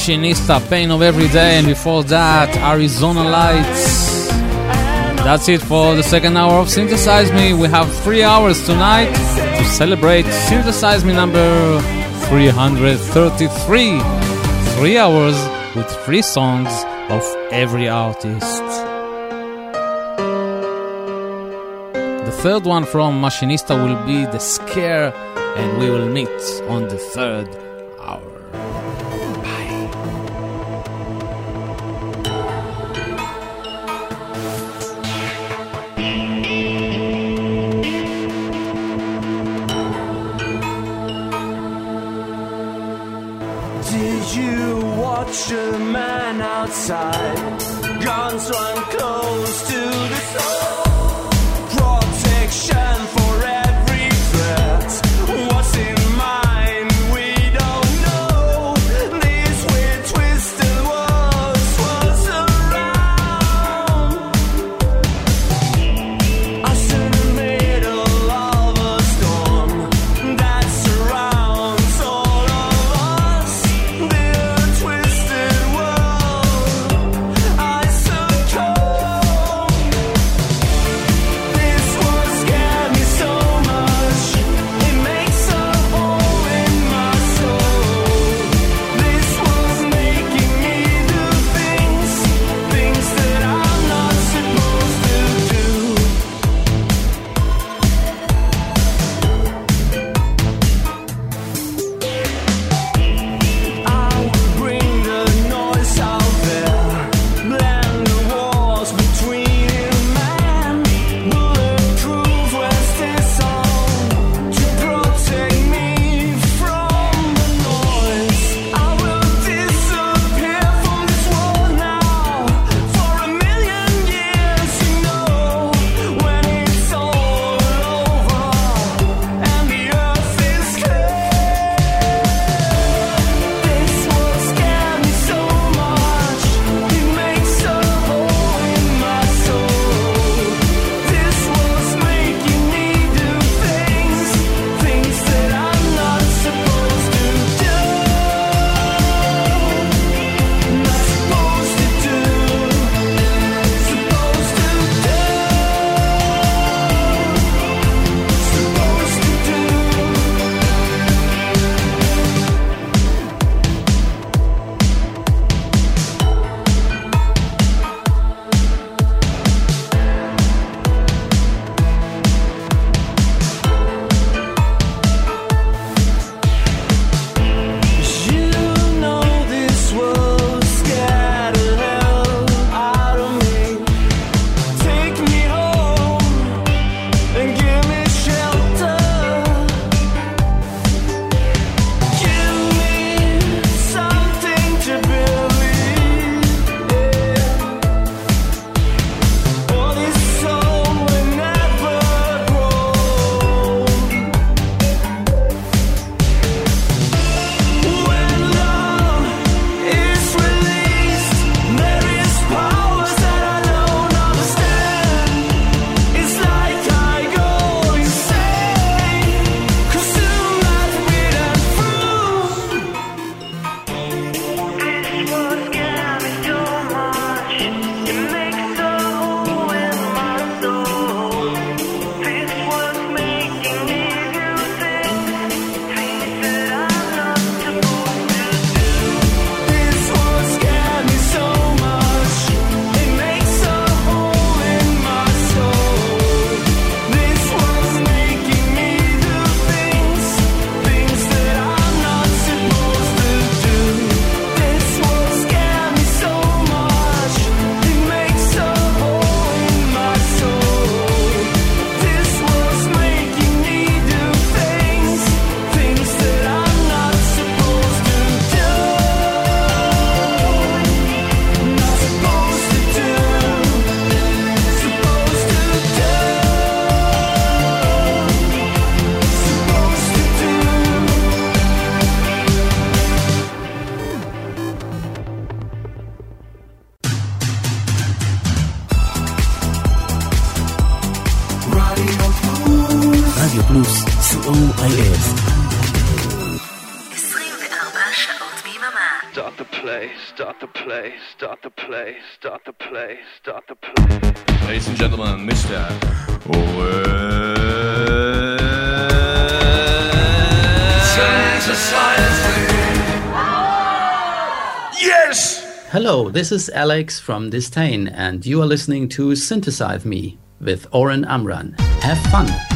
Machinista, 0.09 0.59
Pain 0.71 0.91
of 0.91 1.03
Every 1.03 1.29
Day, 1.29 1.59
and 1.59 1.67
before 1.67 2.03
that, 2.05 2.57
Arizona 2.57 3.23
Lights. 3.23 4.29
That's 5.23 5.51
it 5.51 5.61
for 5.61 5.95
the 5.97 6.03
second 6.03 6.35
hour 6.35 6.55
of 6.63 6.71
Synthesize 6.71 7.31
Me. 7.31 7.53
We 7.53 7.69
have 7.69 7.95
three 8.05 8.23
hours 8.23 8.65
tonight 8.65 9.13
to 9.59 9.65
celebrate 9.67 10.25
Synthesize 10.25 11.05
Me 11.05 11.13
number 11.13 11.79
333. 12.31 14.01
Three 14.79 14.97
hours 14.97 15.37
with 15.77 15.91
three 16.07 16.23
songs 16.23 16.71
of 17.11 17.23
every 17.51 17.87
artist. 17.87 18.63
The 22.25 22.33
third 22.41 22.65
one 22.65 22.87
from 22.87 23.21
Machinista 23.21 23.77
will 23.77 24.03
be 24.07 24.25
The 24.25 24.39
Scare, 24.39 25.13
and 25.59 25.79
we 25.79 25.91
will 25.91 26.09
meet 26.09 26.41
on 26.67 26.89
the 26.89 26.97
third 26.97 27.68
This 316.49 316.63
is 316.63 316.71
Alex 316.71 317.21
from 317.21 317.51
Distain, 317.51 318.09
and 318.09 318.47
you 318.47 318.63
are 318.63 318.67
listening 318.67 319.07
to 319.11 319.37
Synthesize 319.37 320.07
Me 320.07 320.39
with 320.63 320.87
Oren 320.93 321.27
Amram. 321.27 321.75
Have 322.01 322.19
fun! 322.31 322.68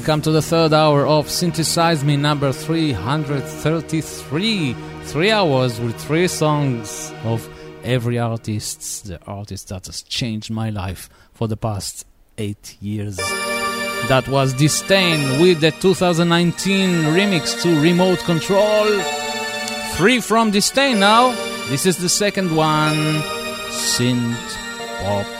Welcome 0.00 0.22
to 0.22 0.30
the 0.30 0.40
third 0.40 0.72
hour 0.72 1.06
of 1.06 1.28
Synthesize 1.28 2.02
Me 2.02 2.16
number 2.16 2.52
333. 2.52 4.74
Three 5.02 5.30
hours 5.30 5.78
with 5.78 5.94
three 6.00 6.26
songs 6.26 7.12
of 7.22 7.46
every 7.84 8.18
artist, 8.18 9.08
the 9.08 9.22
artist 9.26 9.68
that 9.68 9.84
has 9.84 10.00
changed 10.00 10.50
my 10.50 10.70
life 10.70 11.10
for 11.34 11.48
the 11.48 11.58
past 11.58 12.06
eight 12.38 12.78
years. 12.80 13.18
That 14.08 14.26
was 14.26 14.54
Disdain 14.54 15.38
with 15.38 15.60
the 15.60 15.70
2019 15.70 17.04
remix 17.12 17.60
to 17.60 17.78
Remote 17.82 18.20
Control. 18.20 18.86
Free 19.96 20.20
from 20.20 20.50
Disdain 20.50 20.98
now. 20.98 21.32
This 21.68 21.84
is 21.84 21.98
the 21.98 22.08
second 22.08 22.56
one. 22.56 23.20
Synth 23.68 24.56
Pop. 25.02 25.39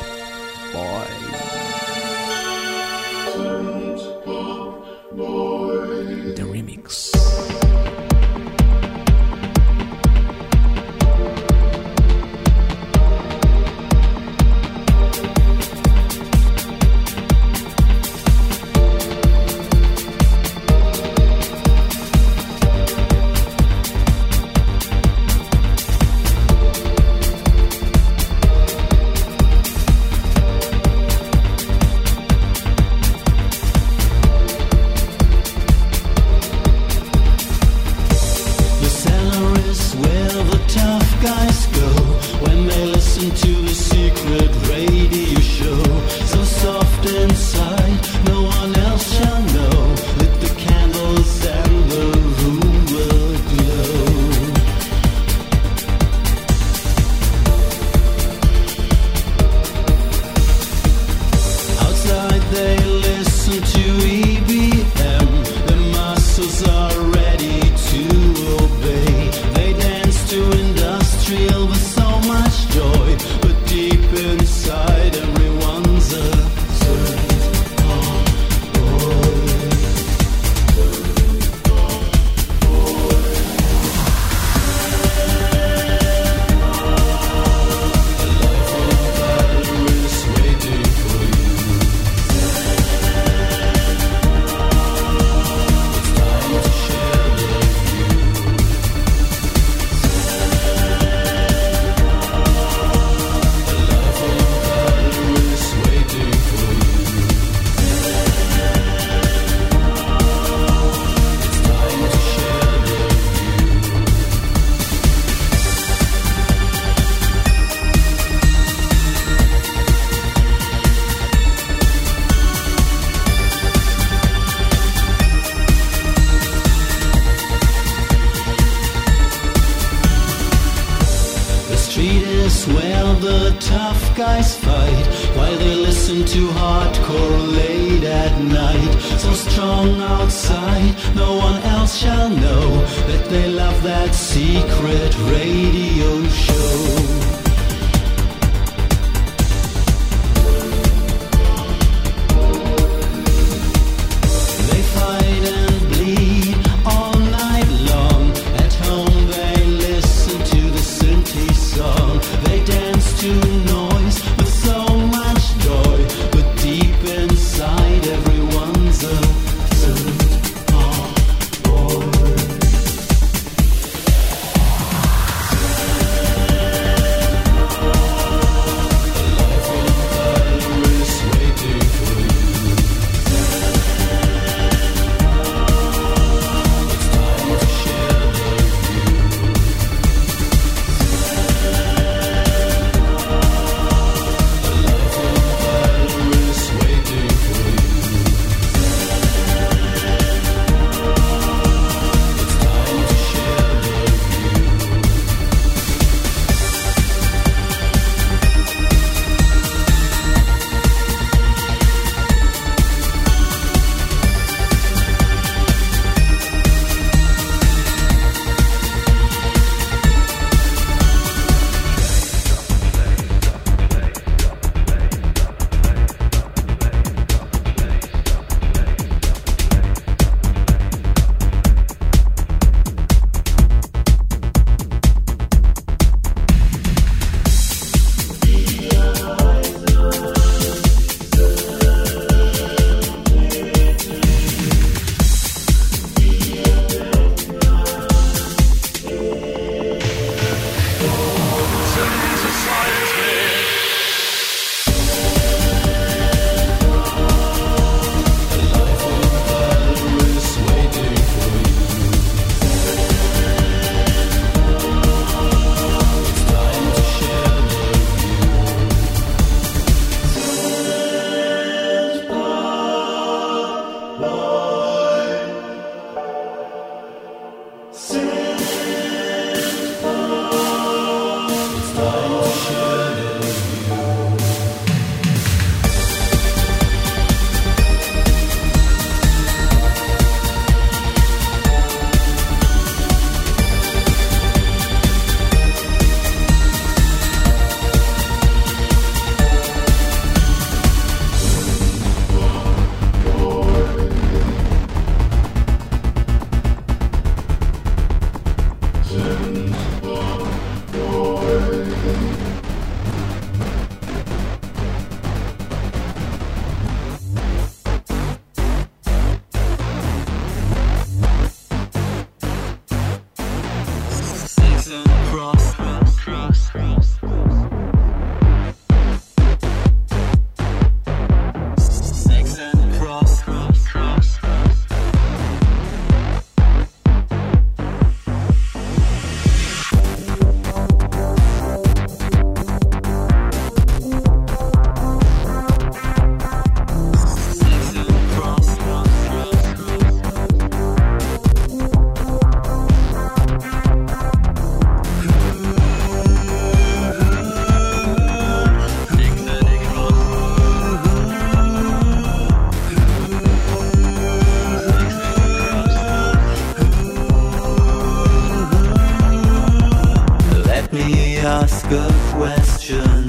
A 371.92 372.12
question. 372.34 373.26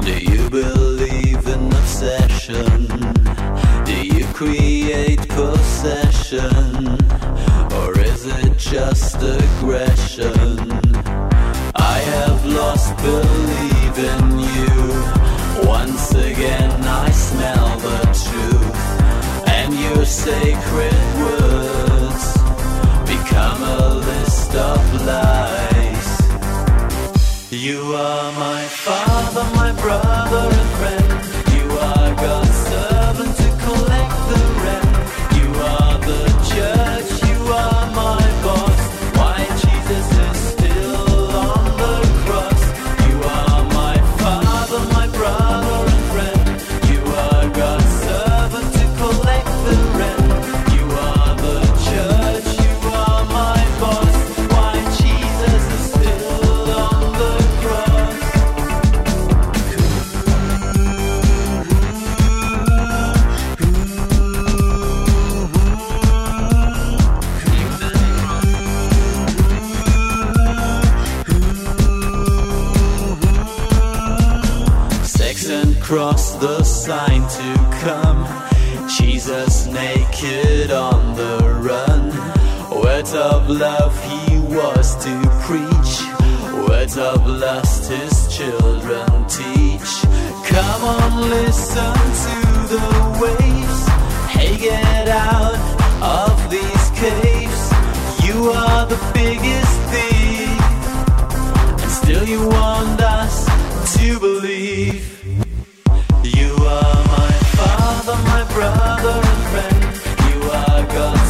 Do 0.00 0.16
you 0.18 0.48
believe 0.48 1.46
in 1.46 1.66
obsession? 1.72 2.86
Do 3.84 4.06
you 4.06 4.24
create 4.32 5.28
possession? 5.28 6.88
Or 7.72 7.98
is 8.00 8.26
it 8.26 8.56
just 8.56 9.16
aggression? 9.16 10.72
I 11.74 11.98
have 12.14 12.44
lost 12.46 12.96
belief 12.98 13.98
in 14.12 14.38
you. 14.54 15.68
Once 15.68 16.12
again, 16.12 16.70
I 16.84 17.10
smell 17.10 17.76
the 17.78 18.00
truth. 18.24 19.48
And 19.48 19.74
your 19.74 20.04
sacred 20.06 21.00
words 21.22 22.24
become 23.12 23.62
a 23.62 23.94
list 23.94 24.54
of 24.54 25.06
lies. 25.06 25.87
You 27.58 27.92
are 27.92 28.32
my 28.38 28.62
father, 28.62 29.42
my 29.56 29.72
brother, 29.72 30.48
and 30.56 30.70
friend. 30.78 31.08
You 31.56 31.66
are 31.76 32.14
God's 32.14 32.54
servant 32.70 33.34
to 33.36 33.48
collect 33.66 34.16
the 34.30 34.40
rent. 34.62 34.94
You 35.38 35.48
are 35.74 35.98
the 35.98 36.22
judge, 36.54 36.87
sign 76.88 77.20
to 77.28 77.48
come. 77.84 78.20
Jesus 78.88 79.66
naked 79.66 80.70
on 80.70 81.14
the 81.16 81.36
run. 81.68 82.02
Words 82.82 83.12
of 83.12 83.50
love 83.50 83.94
he 84.08 84.38
was 84.56 84.96
to 85.04 85.14
preach. 85.44 85.92
Words 86.66 86.96
of 86.96 87.26
lust 87.26 87.90
his 87.90 88.14
children 88.34 89.06
teach. 89.28 89.90
Come 90.54 90.82
on, 90.96 91.28
listen 91.28 91.94
to 92.26 92.38
the 92.74 92.88
waves. 93.22 93.80
Hey, 94.34 94.56
get 94.56 95.08
out 95.08 95.60
of 96.00 96.36
these 96.54 96.84
caves. 97.02 97.62
You 98.26 98.36
are 98.62 98.86
the 98.86 99.00
biggest 99.12 99.74
thief. 99.92 100.62
And 101.82 101.90
still 102.00 102.24
you 102.26 102.48
want 102.48 102.98
us 103.02 103.36
to 103.98 104.18
believe 104.18 104.97
brother 108.46 109.20
and 109.22 109.42
friend. 109.50 109.82
You 110.34 110.50
are 110.50 110.86
God's 110.86 111.27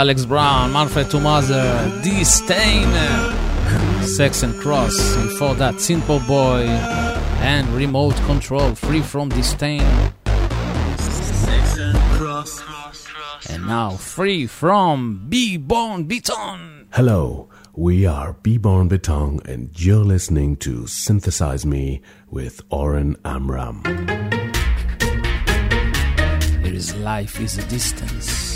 Alex 0.00 0.24
Brown, 0.24 0.72
Manfred 0.72 1.08
Tomazer, 1.08 1.60
uh, 1.60 2.02
D. 2.02 2.24
Stain, 2.24 2.88
uh, 2.88 4.02
Sex 4.02 4.42
and 4.42 4.58
Cross, 4.58 4.98
and 5.16 5.30
for 5.32 5.54
that, 5.56 5.78
Simple 5.78 6.20
Boy, 6.20 6.62
and 7.42 7.68
Remote 7.68 8.16
Control, 8.24 8.74
Free 8.74 9.02
from 9.02 9.28
Disdain. 9.28 9.82
Sex 10.96 11.76
and 11.76 11.98
Cross. 12.16 12.62
And 13.50 13.66
now, 13.66 13.90
Free 13.90 14.46
from 14.46 15.26
Beborn 15.28 16.08
Beton. 16.08 16.88
Hello, 16.94 17.50
we 17.74 18.06
are 18.06 18.32
Beborn 18.32 18.88
Beton, 18.88 19.40
and 19.44 19.68
you're 19.78 20.02
listening 20.02 20.56
to 20.64 20.86
Synthesize 20.86 21.66
Me 21.66 22.00
with 22.30 22.62
Oren 22.70 23.16
Amram. 23.22 23.84
Here 26.64 26.74
is 26.74 26.96
Life 26.96 27.38
is 27.38 27.58
a 27.58 27.68
Distance. 27.68 28.49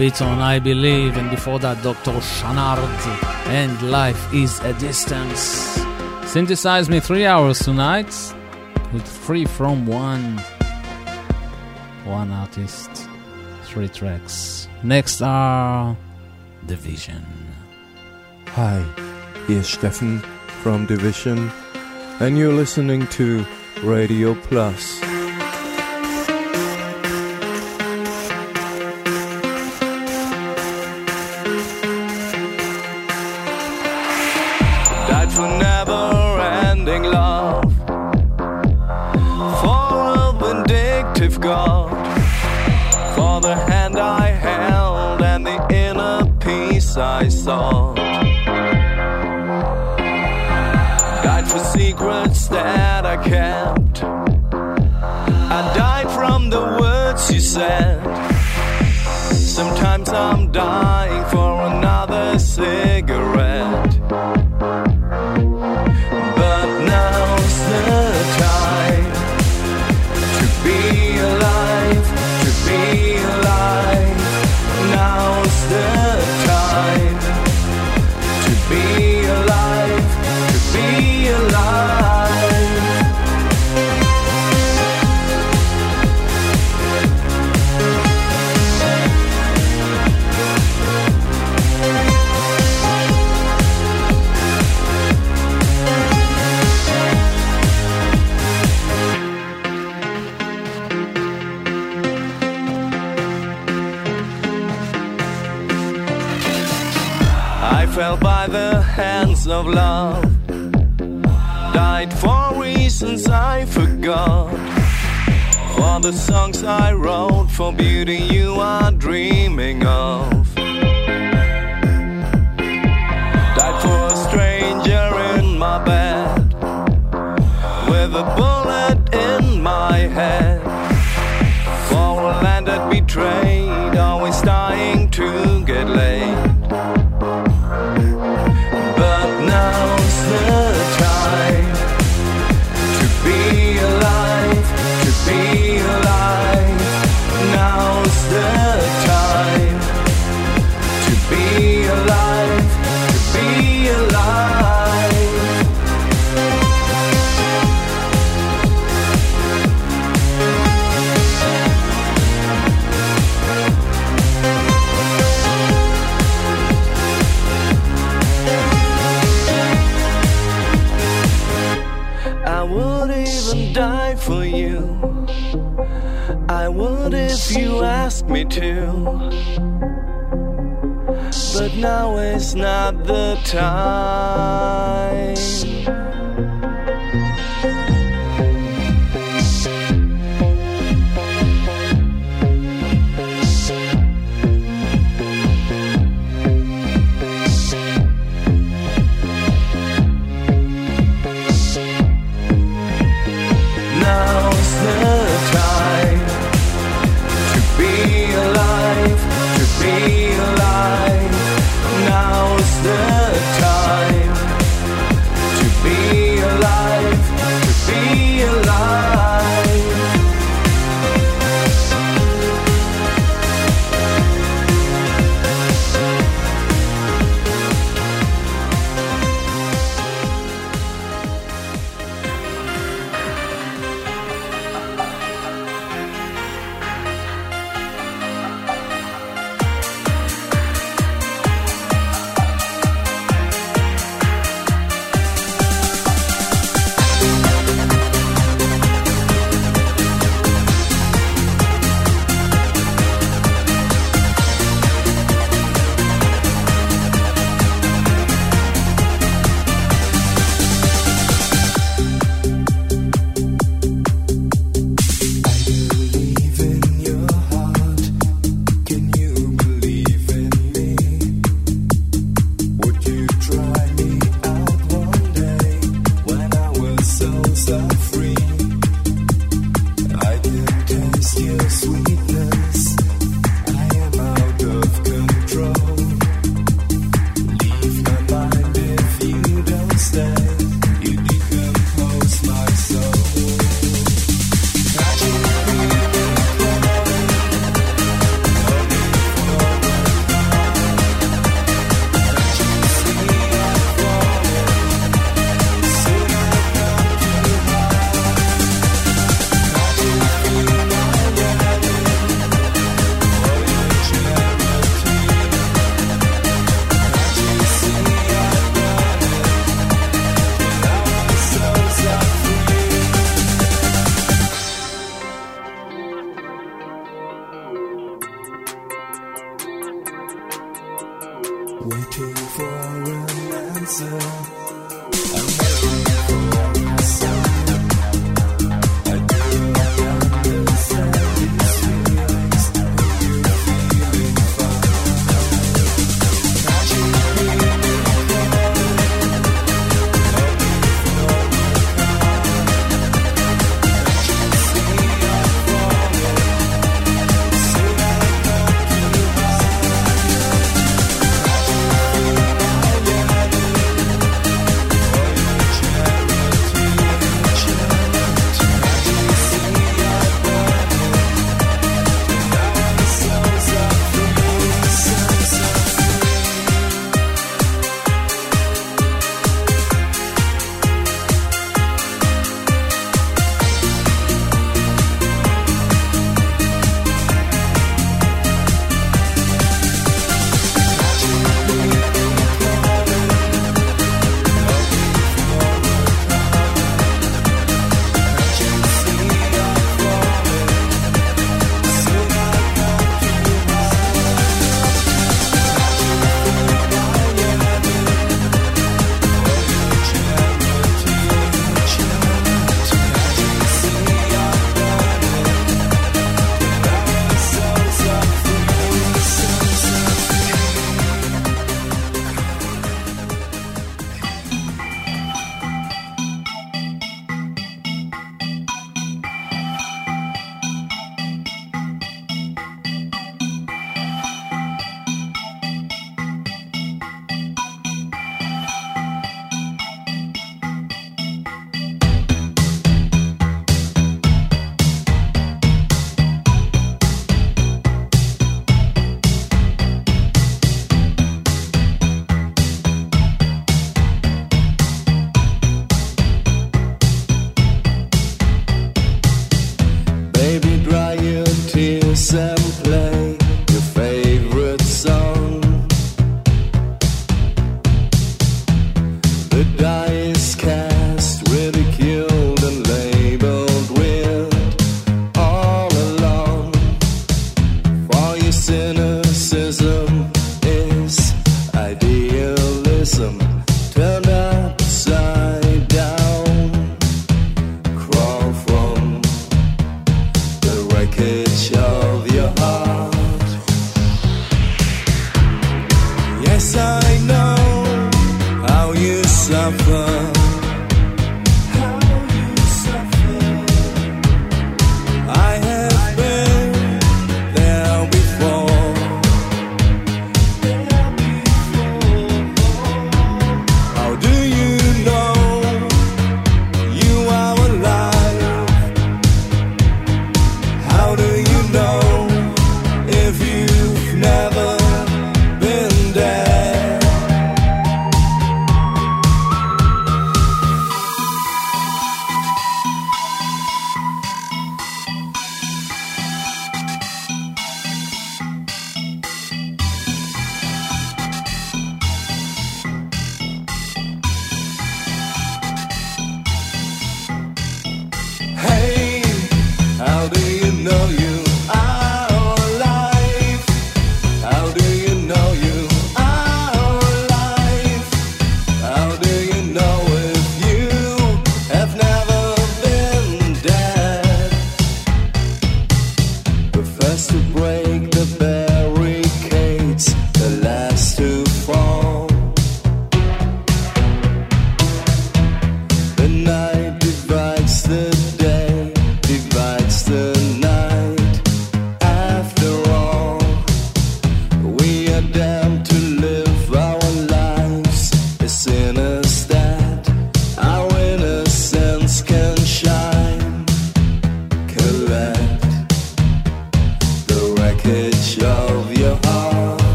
beats 0.00 0.22
on 0.22 0.38
I 0.38 0.58
Believe, 0.58 1.18
and 1.18 1.28
before 1.28 1.58
that, 1.58 1.82
Dr. 1.82 2.12
Shanard 2.12 2.78
and 3.48 3.90
Life 3.90 4.32
is 4.32 4.58
a 4.60 4.72
Distance. 4.80 5.78
Synthesize 6.24 6.88
me 6.88 7.00
three 7.00 7.26
hours 7.26 7.58
tonight 7.58 8.06
with 8.94 9.06
three 9.06 9.44
from 9.44 9.86
one. 9.86 10.38
One 12.06 12.30
artist, 12.30 12.90
three 13.64 13.88
tracks. 13.88 14.68
Next 14.82 15.20
are 15.20 15.94
Division. 16.64 17.22
Hi, 18.56 18.82
here's 19.46 19.68
Stefan 19.68 20.20
from 20.62 20.86
Division, 20.86 21.50
and 22.20 22.38
you're 22.38 22.54
listening 22.54 23.06
to 23.08 23.44
Radio 23.82 24.34
Plus. 24.34 25.09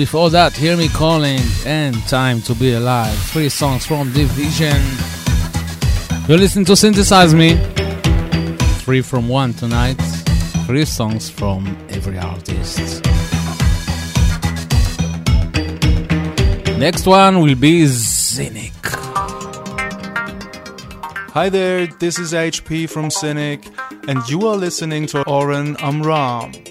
before 0.00 0.30
that, 0.30 0.56
Hear 0.56 0.78
Me 0.78 0.88
Calling 0.88 1.42
and 1.66 1.94
Time 2.08 2.40
to 2.42 2.54
Be 2.54 2.72
Alive. 2.72 3.14
Three 3.32 3.50
songs 3.50 3.84
from 3.84 4.10
Division. 4.14 4.80
You're 6.26 6.38
listening 6.38 6.64
to 6.64 6.74
Synthesize 6.74 7.34
Me. 7.34 7.58
Three 8.78 9.02
from 9.02 9.28
one 9.28 9.52
tonight. 9.52 10.00
Three 10.64 10.86
songs 10.86 11.28
from 11.28 11.76
every 11.90 12.16
artist. 12.16 13.04
Next 16.78 17.06
one 17.06 17.40
will 17.40 17.54
be 17.54 17.86
Cynic. 17.86 18.72
Hi 21.34 21.50
there, 21.50 21.88
this 21.88 22.18
is 22.18 22.32
HP 22.32 22.88
from 22.88 23.10
Cynic, 23.10 23.66
and 24.08 24.26
you 24.30 24.48
are 24.48 24.56
listening 24.56 25.04
to 25.08 25.28
Oren 25.28 25.76
Amram. 25.80 26.69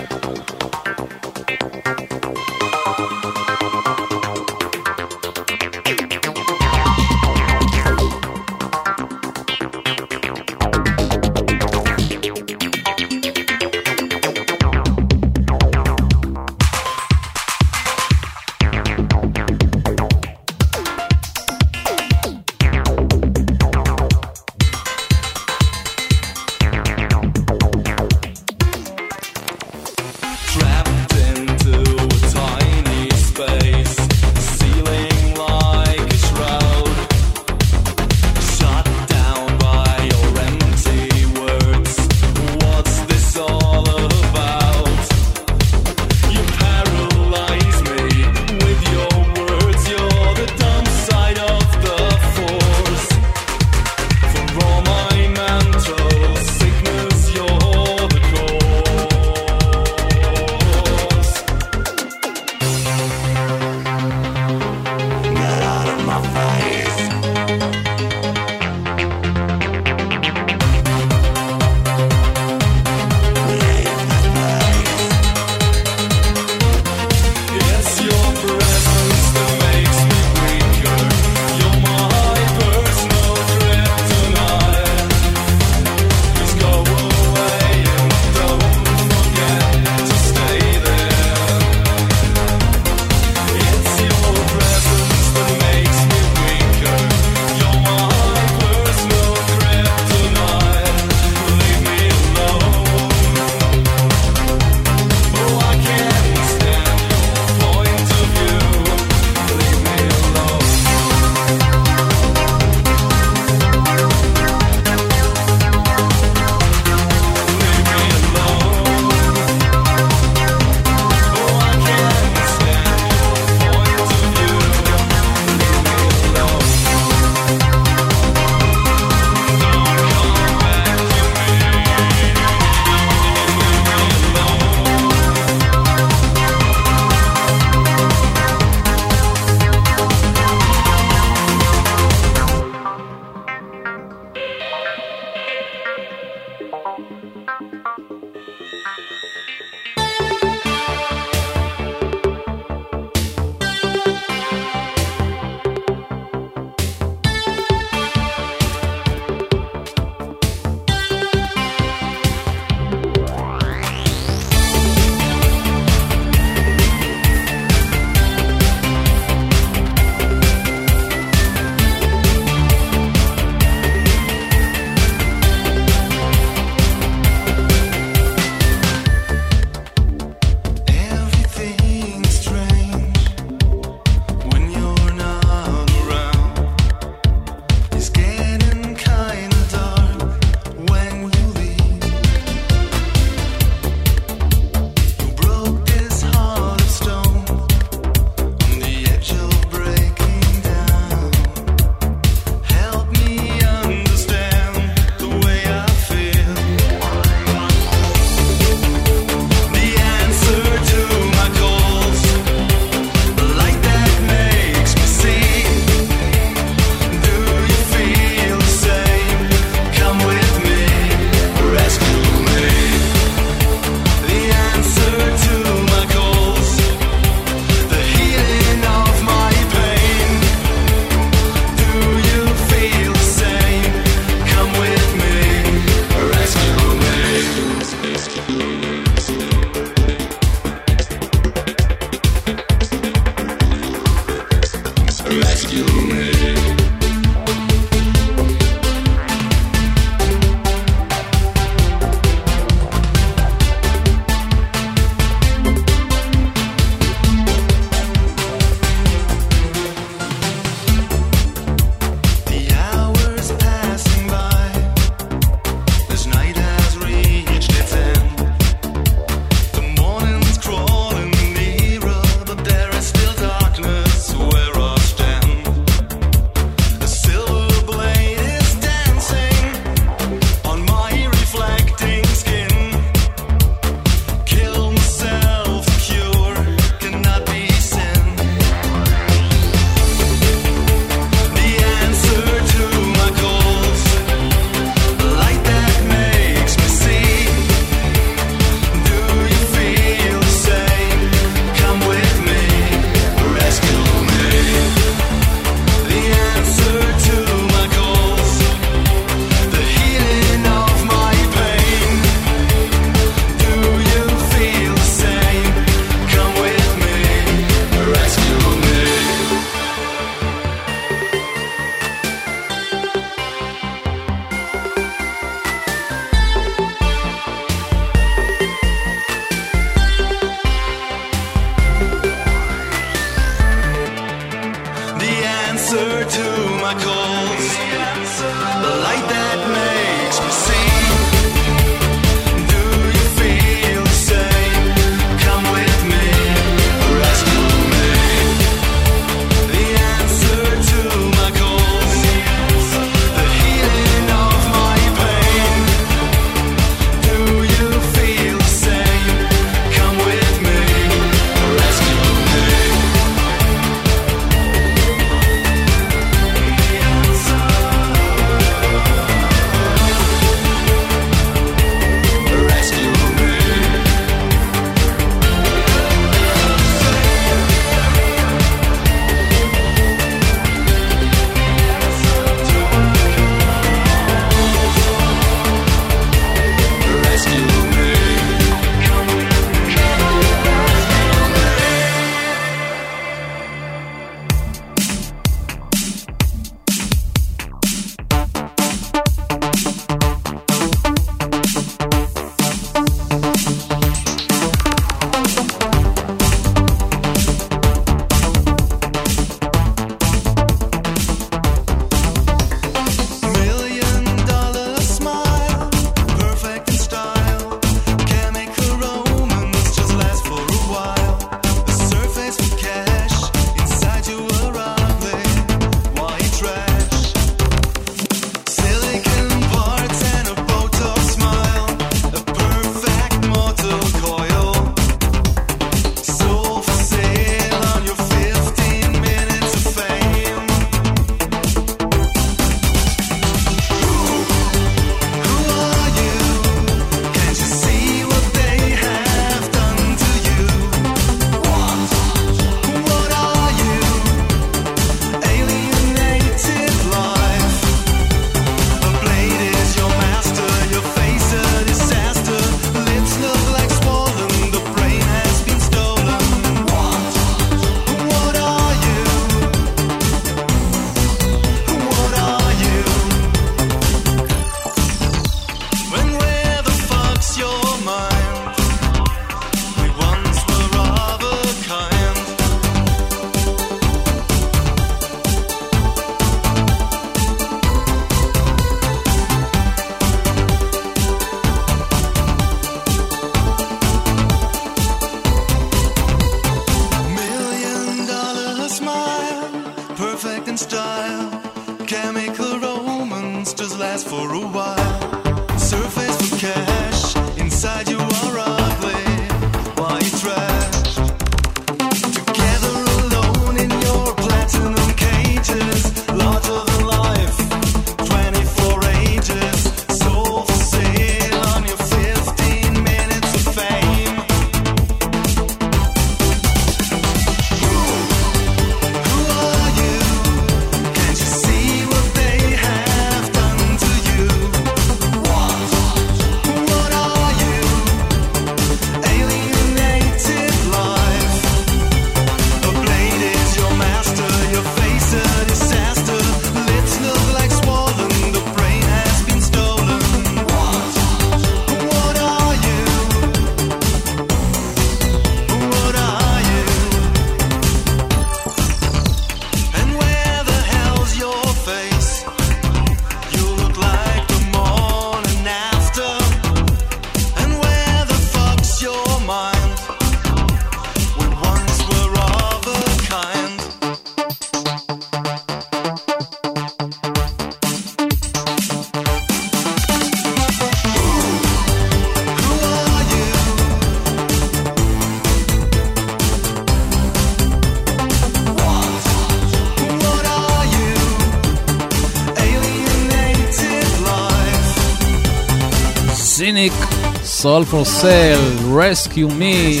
Soul 597.60 597.84
for 597.84 598.06
Sale, 598.06 598.90
Rescue 598.90 599.46
Me, 599.46 600.00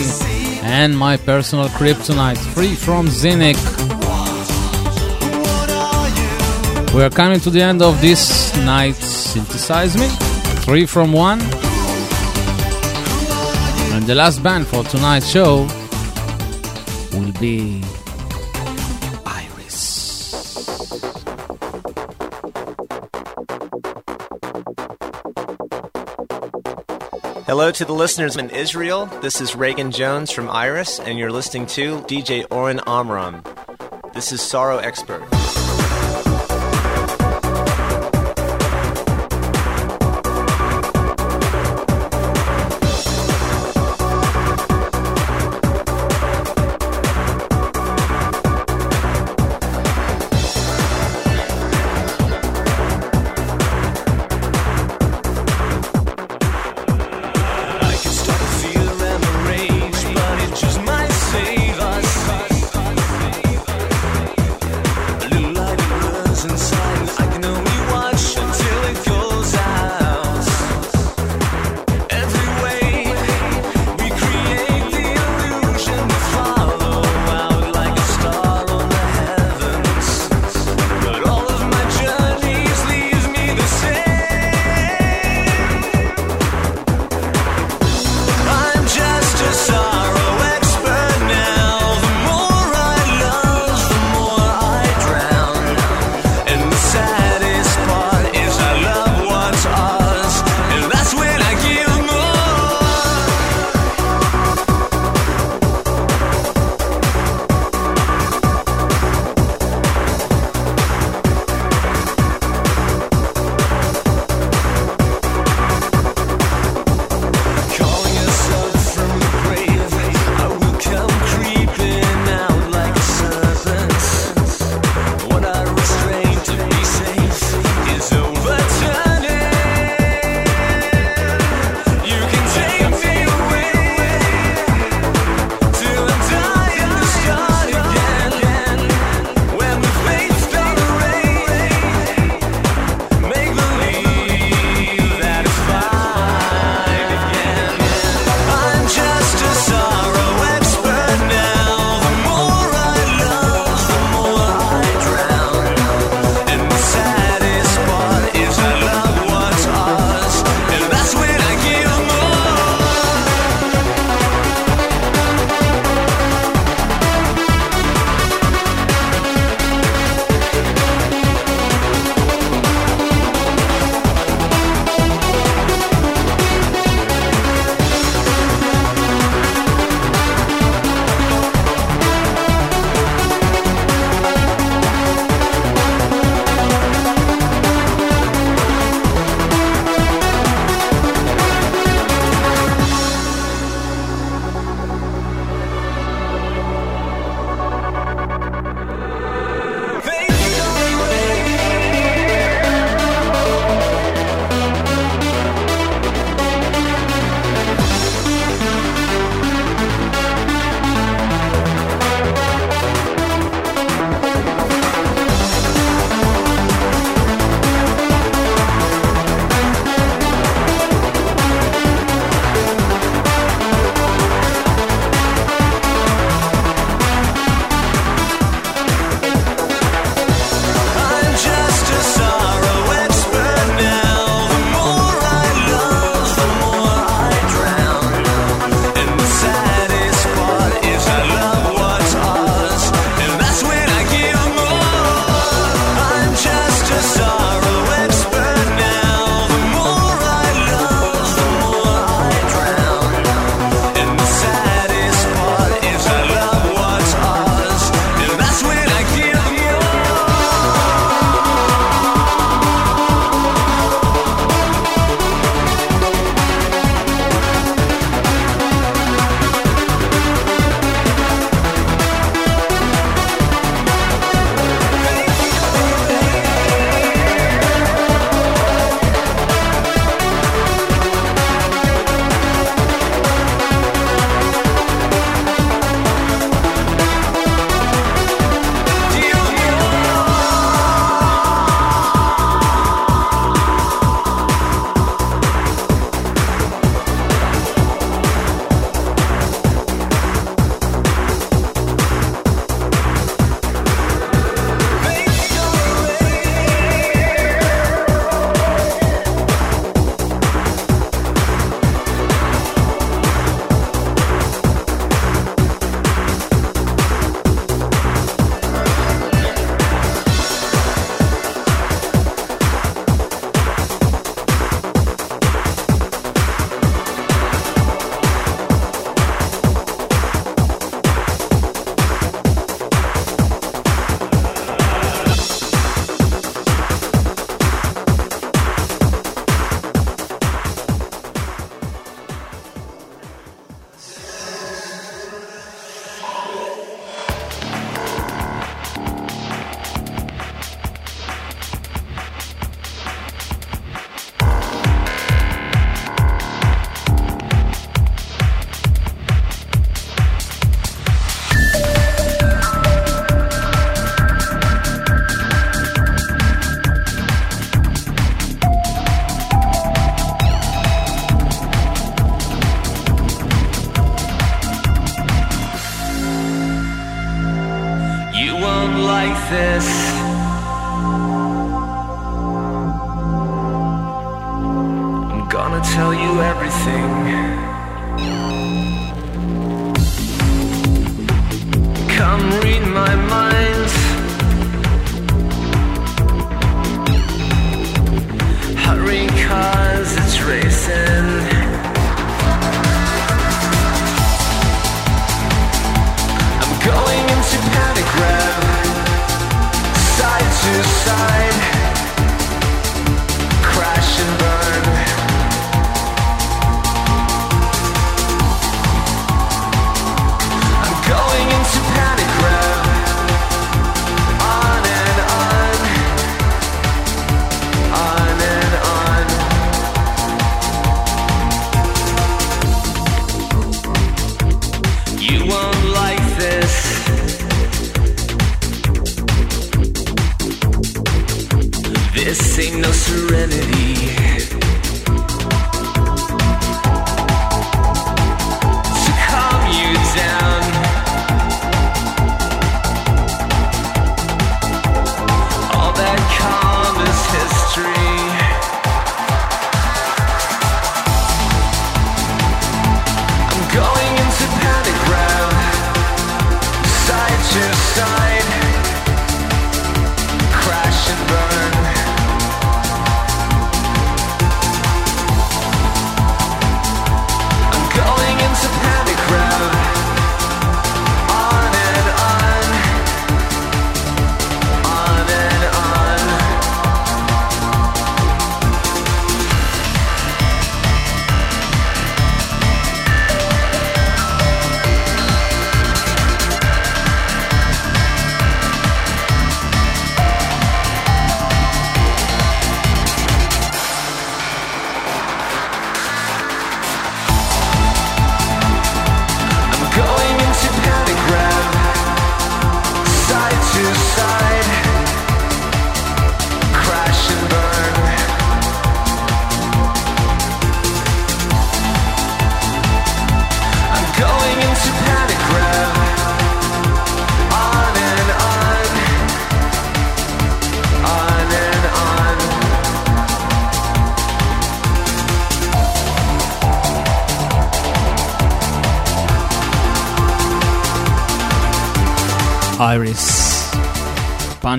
and 0.62 0.96
my 0.96 1.18
personal 1.18 1.68
kryptonite, 1.68 2.38
Free 2.54 2.74
from 2.74 3.06
Zinnik. 3.06 3.58
We 6.94 7.02
are 7.02 7.10
coming 7.10 7.38
to 7.40 7.50
the 7.50 7.60
end 7.60 7.82
of 7.82 8.00
this 8.00 8.56
night's 8.64 9.04
Synthesize 9.04 9.94
Me, 9.94 10.08
three 10.64 10.86
from 10.86 11.12
one. 11.12 11.42
And 13.92 14.06
the 14.06 14.14
last 14.14 14.42
band 14.42 14.66
for 14.66 14.82
tonight's 14.84 15.28
show 15.28 15.68
will 17.12 17.32
be 17.38 17.82
Hello 27.50 27.72
to 27.72 27.84
the 27.84 27.92
listeners 27.92 28.36
in 28.36 28.48
Israel. 28.50 29.06
This 29.22 29.40
is 29.40 29.56
Reagan 29.56 29.90
Jones 29.90 30.30
from 30.30 30.48
Iris, 30.48 31.00
and 31.00 31.18
you're 31.18 31.32
listening 31.32 31.66
to 31.66 31.98
DJ 32.02 32.46
Oren 32.48 32.78
Amram. 32.86 33.42
This 34.14 34.30
is 34.30 34.40
Sorrow 34.40 34.78
Expert. 34.78 35.39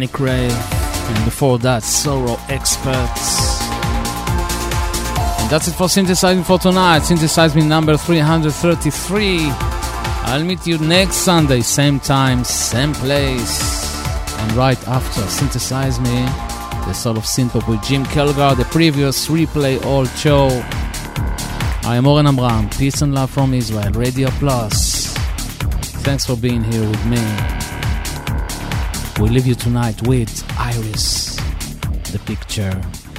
Panic 0.01 0.19
Rave, 0.19 0.51
and 0.51 1.25
before 1.25 1.59
that, 1.59 1.83
Sorrow 1.83 2.35
Experts. 2.49 3.61
And 5.39 5.47
that's 5.47 5.67
it 5.67 5.73
for 5.73 5.87
Synthesize 5.87 6.37
Me 6.37 6.41
for 6.41 6.57
tonight. 6.57 7.01
Synthesize 7.01 7.55
me 7.55 7.61
number 7.63 7.95
333. 7.95 9.41
I'll 9.51 10.43
meet 10.43 10.65
you 10.65 10.79
next 10.79 11.17
Sunday, 11.17 11.61
same 11.61 11.99
time, 11.99 12.43
same 12.43 12.95
place. 12.95 13.95
And 14.39 14.53
right 14.53 14.87
after 14.87 15.21
Synthesize 15.21 15.99
Me, 15.99 16.25
the 16.87 16.93
soul 16.93 17.17
of 17.17 17.25
synthpop 17.25 17.69
with 17.69 17.83
Jim 17.83 18.03
Kelgar, 18.05 18.57
the 18.57 18.65
previous 18.65 19.27
replay 19.27 19.85
old 19.85 20.09
show. 20.17 20.47
I 21.83 21.95
am 21.97 22.07
Oren 22.07 22.25
Amram. 22.25 22.71
Peace 22.71 23.03
and 23.03 23.13
love 23.13 23.29
from 23.29 23.53
Israel. 23.53 23.91
Radio 23.91 24.29
Plus. 24.39 25.13
Thanks 26.01 26.25
for 26.25 26.35
being 26.35 26.63
here 26.63 26.89
with 26.89 27.05
me. 27.05 27.60
We 29.21 29.29
leave 29.29 29.45
you 29.45 29.53
tonight 29.53 30.01
with 30.07 30.43
Iris, 30.57 31.35
the 32.11 32.19
picture. 32.25 33.10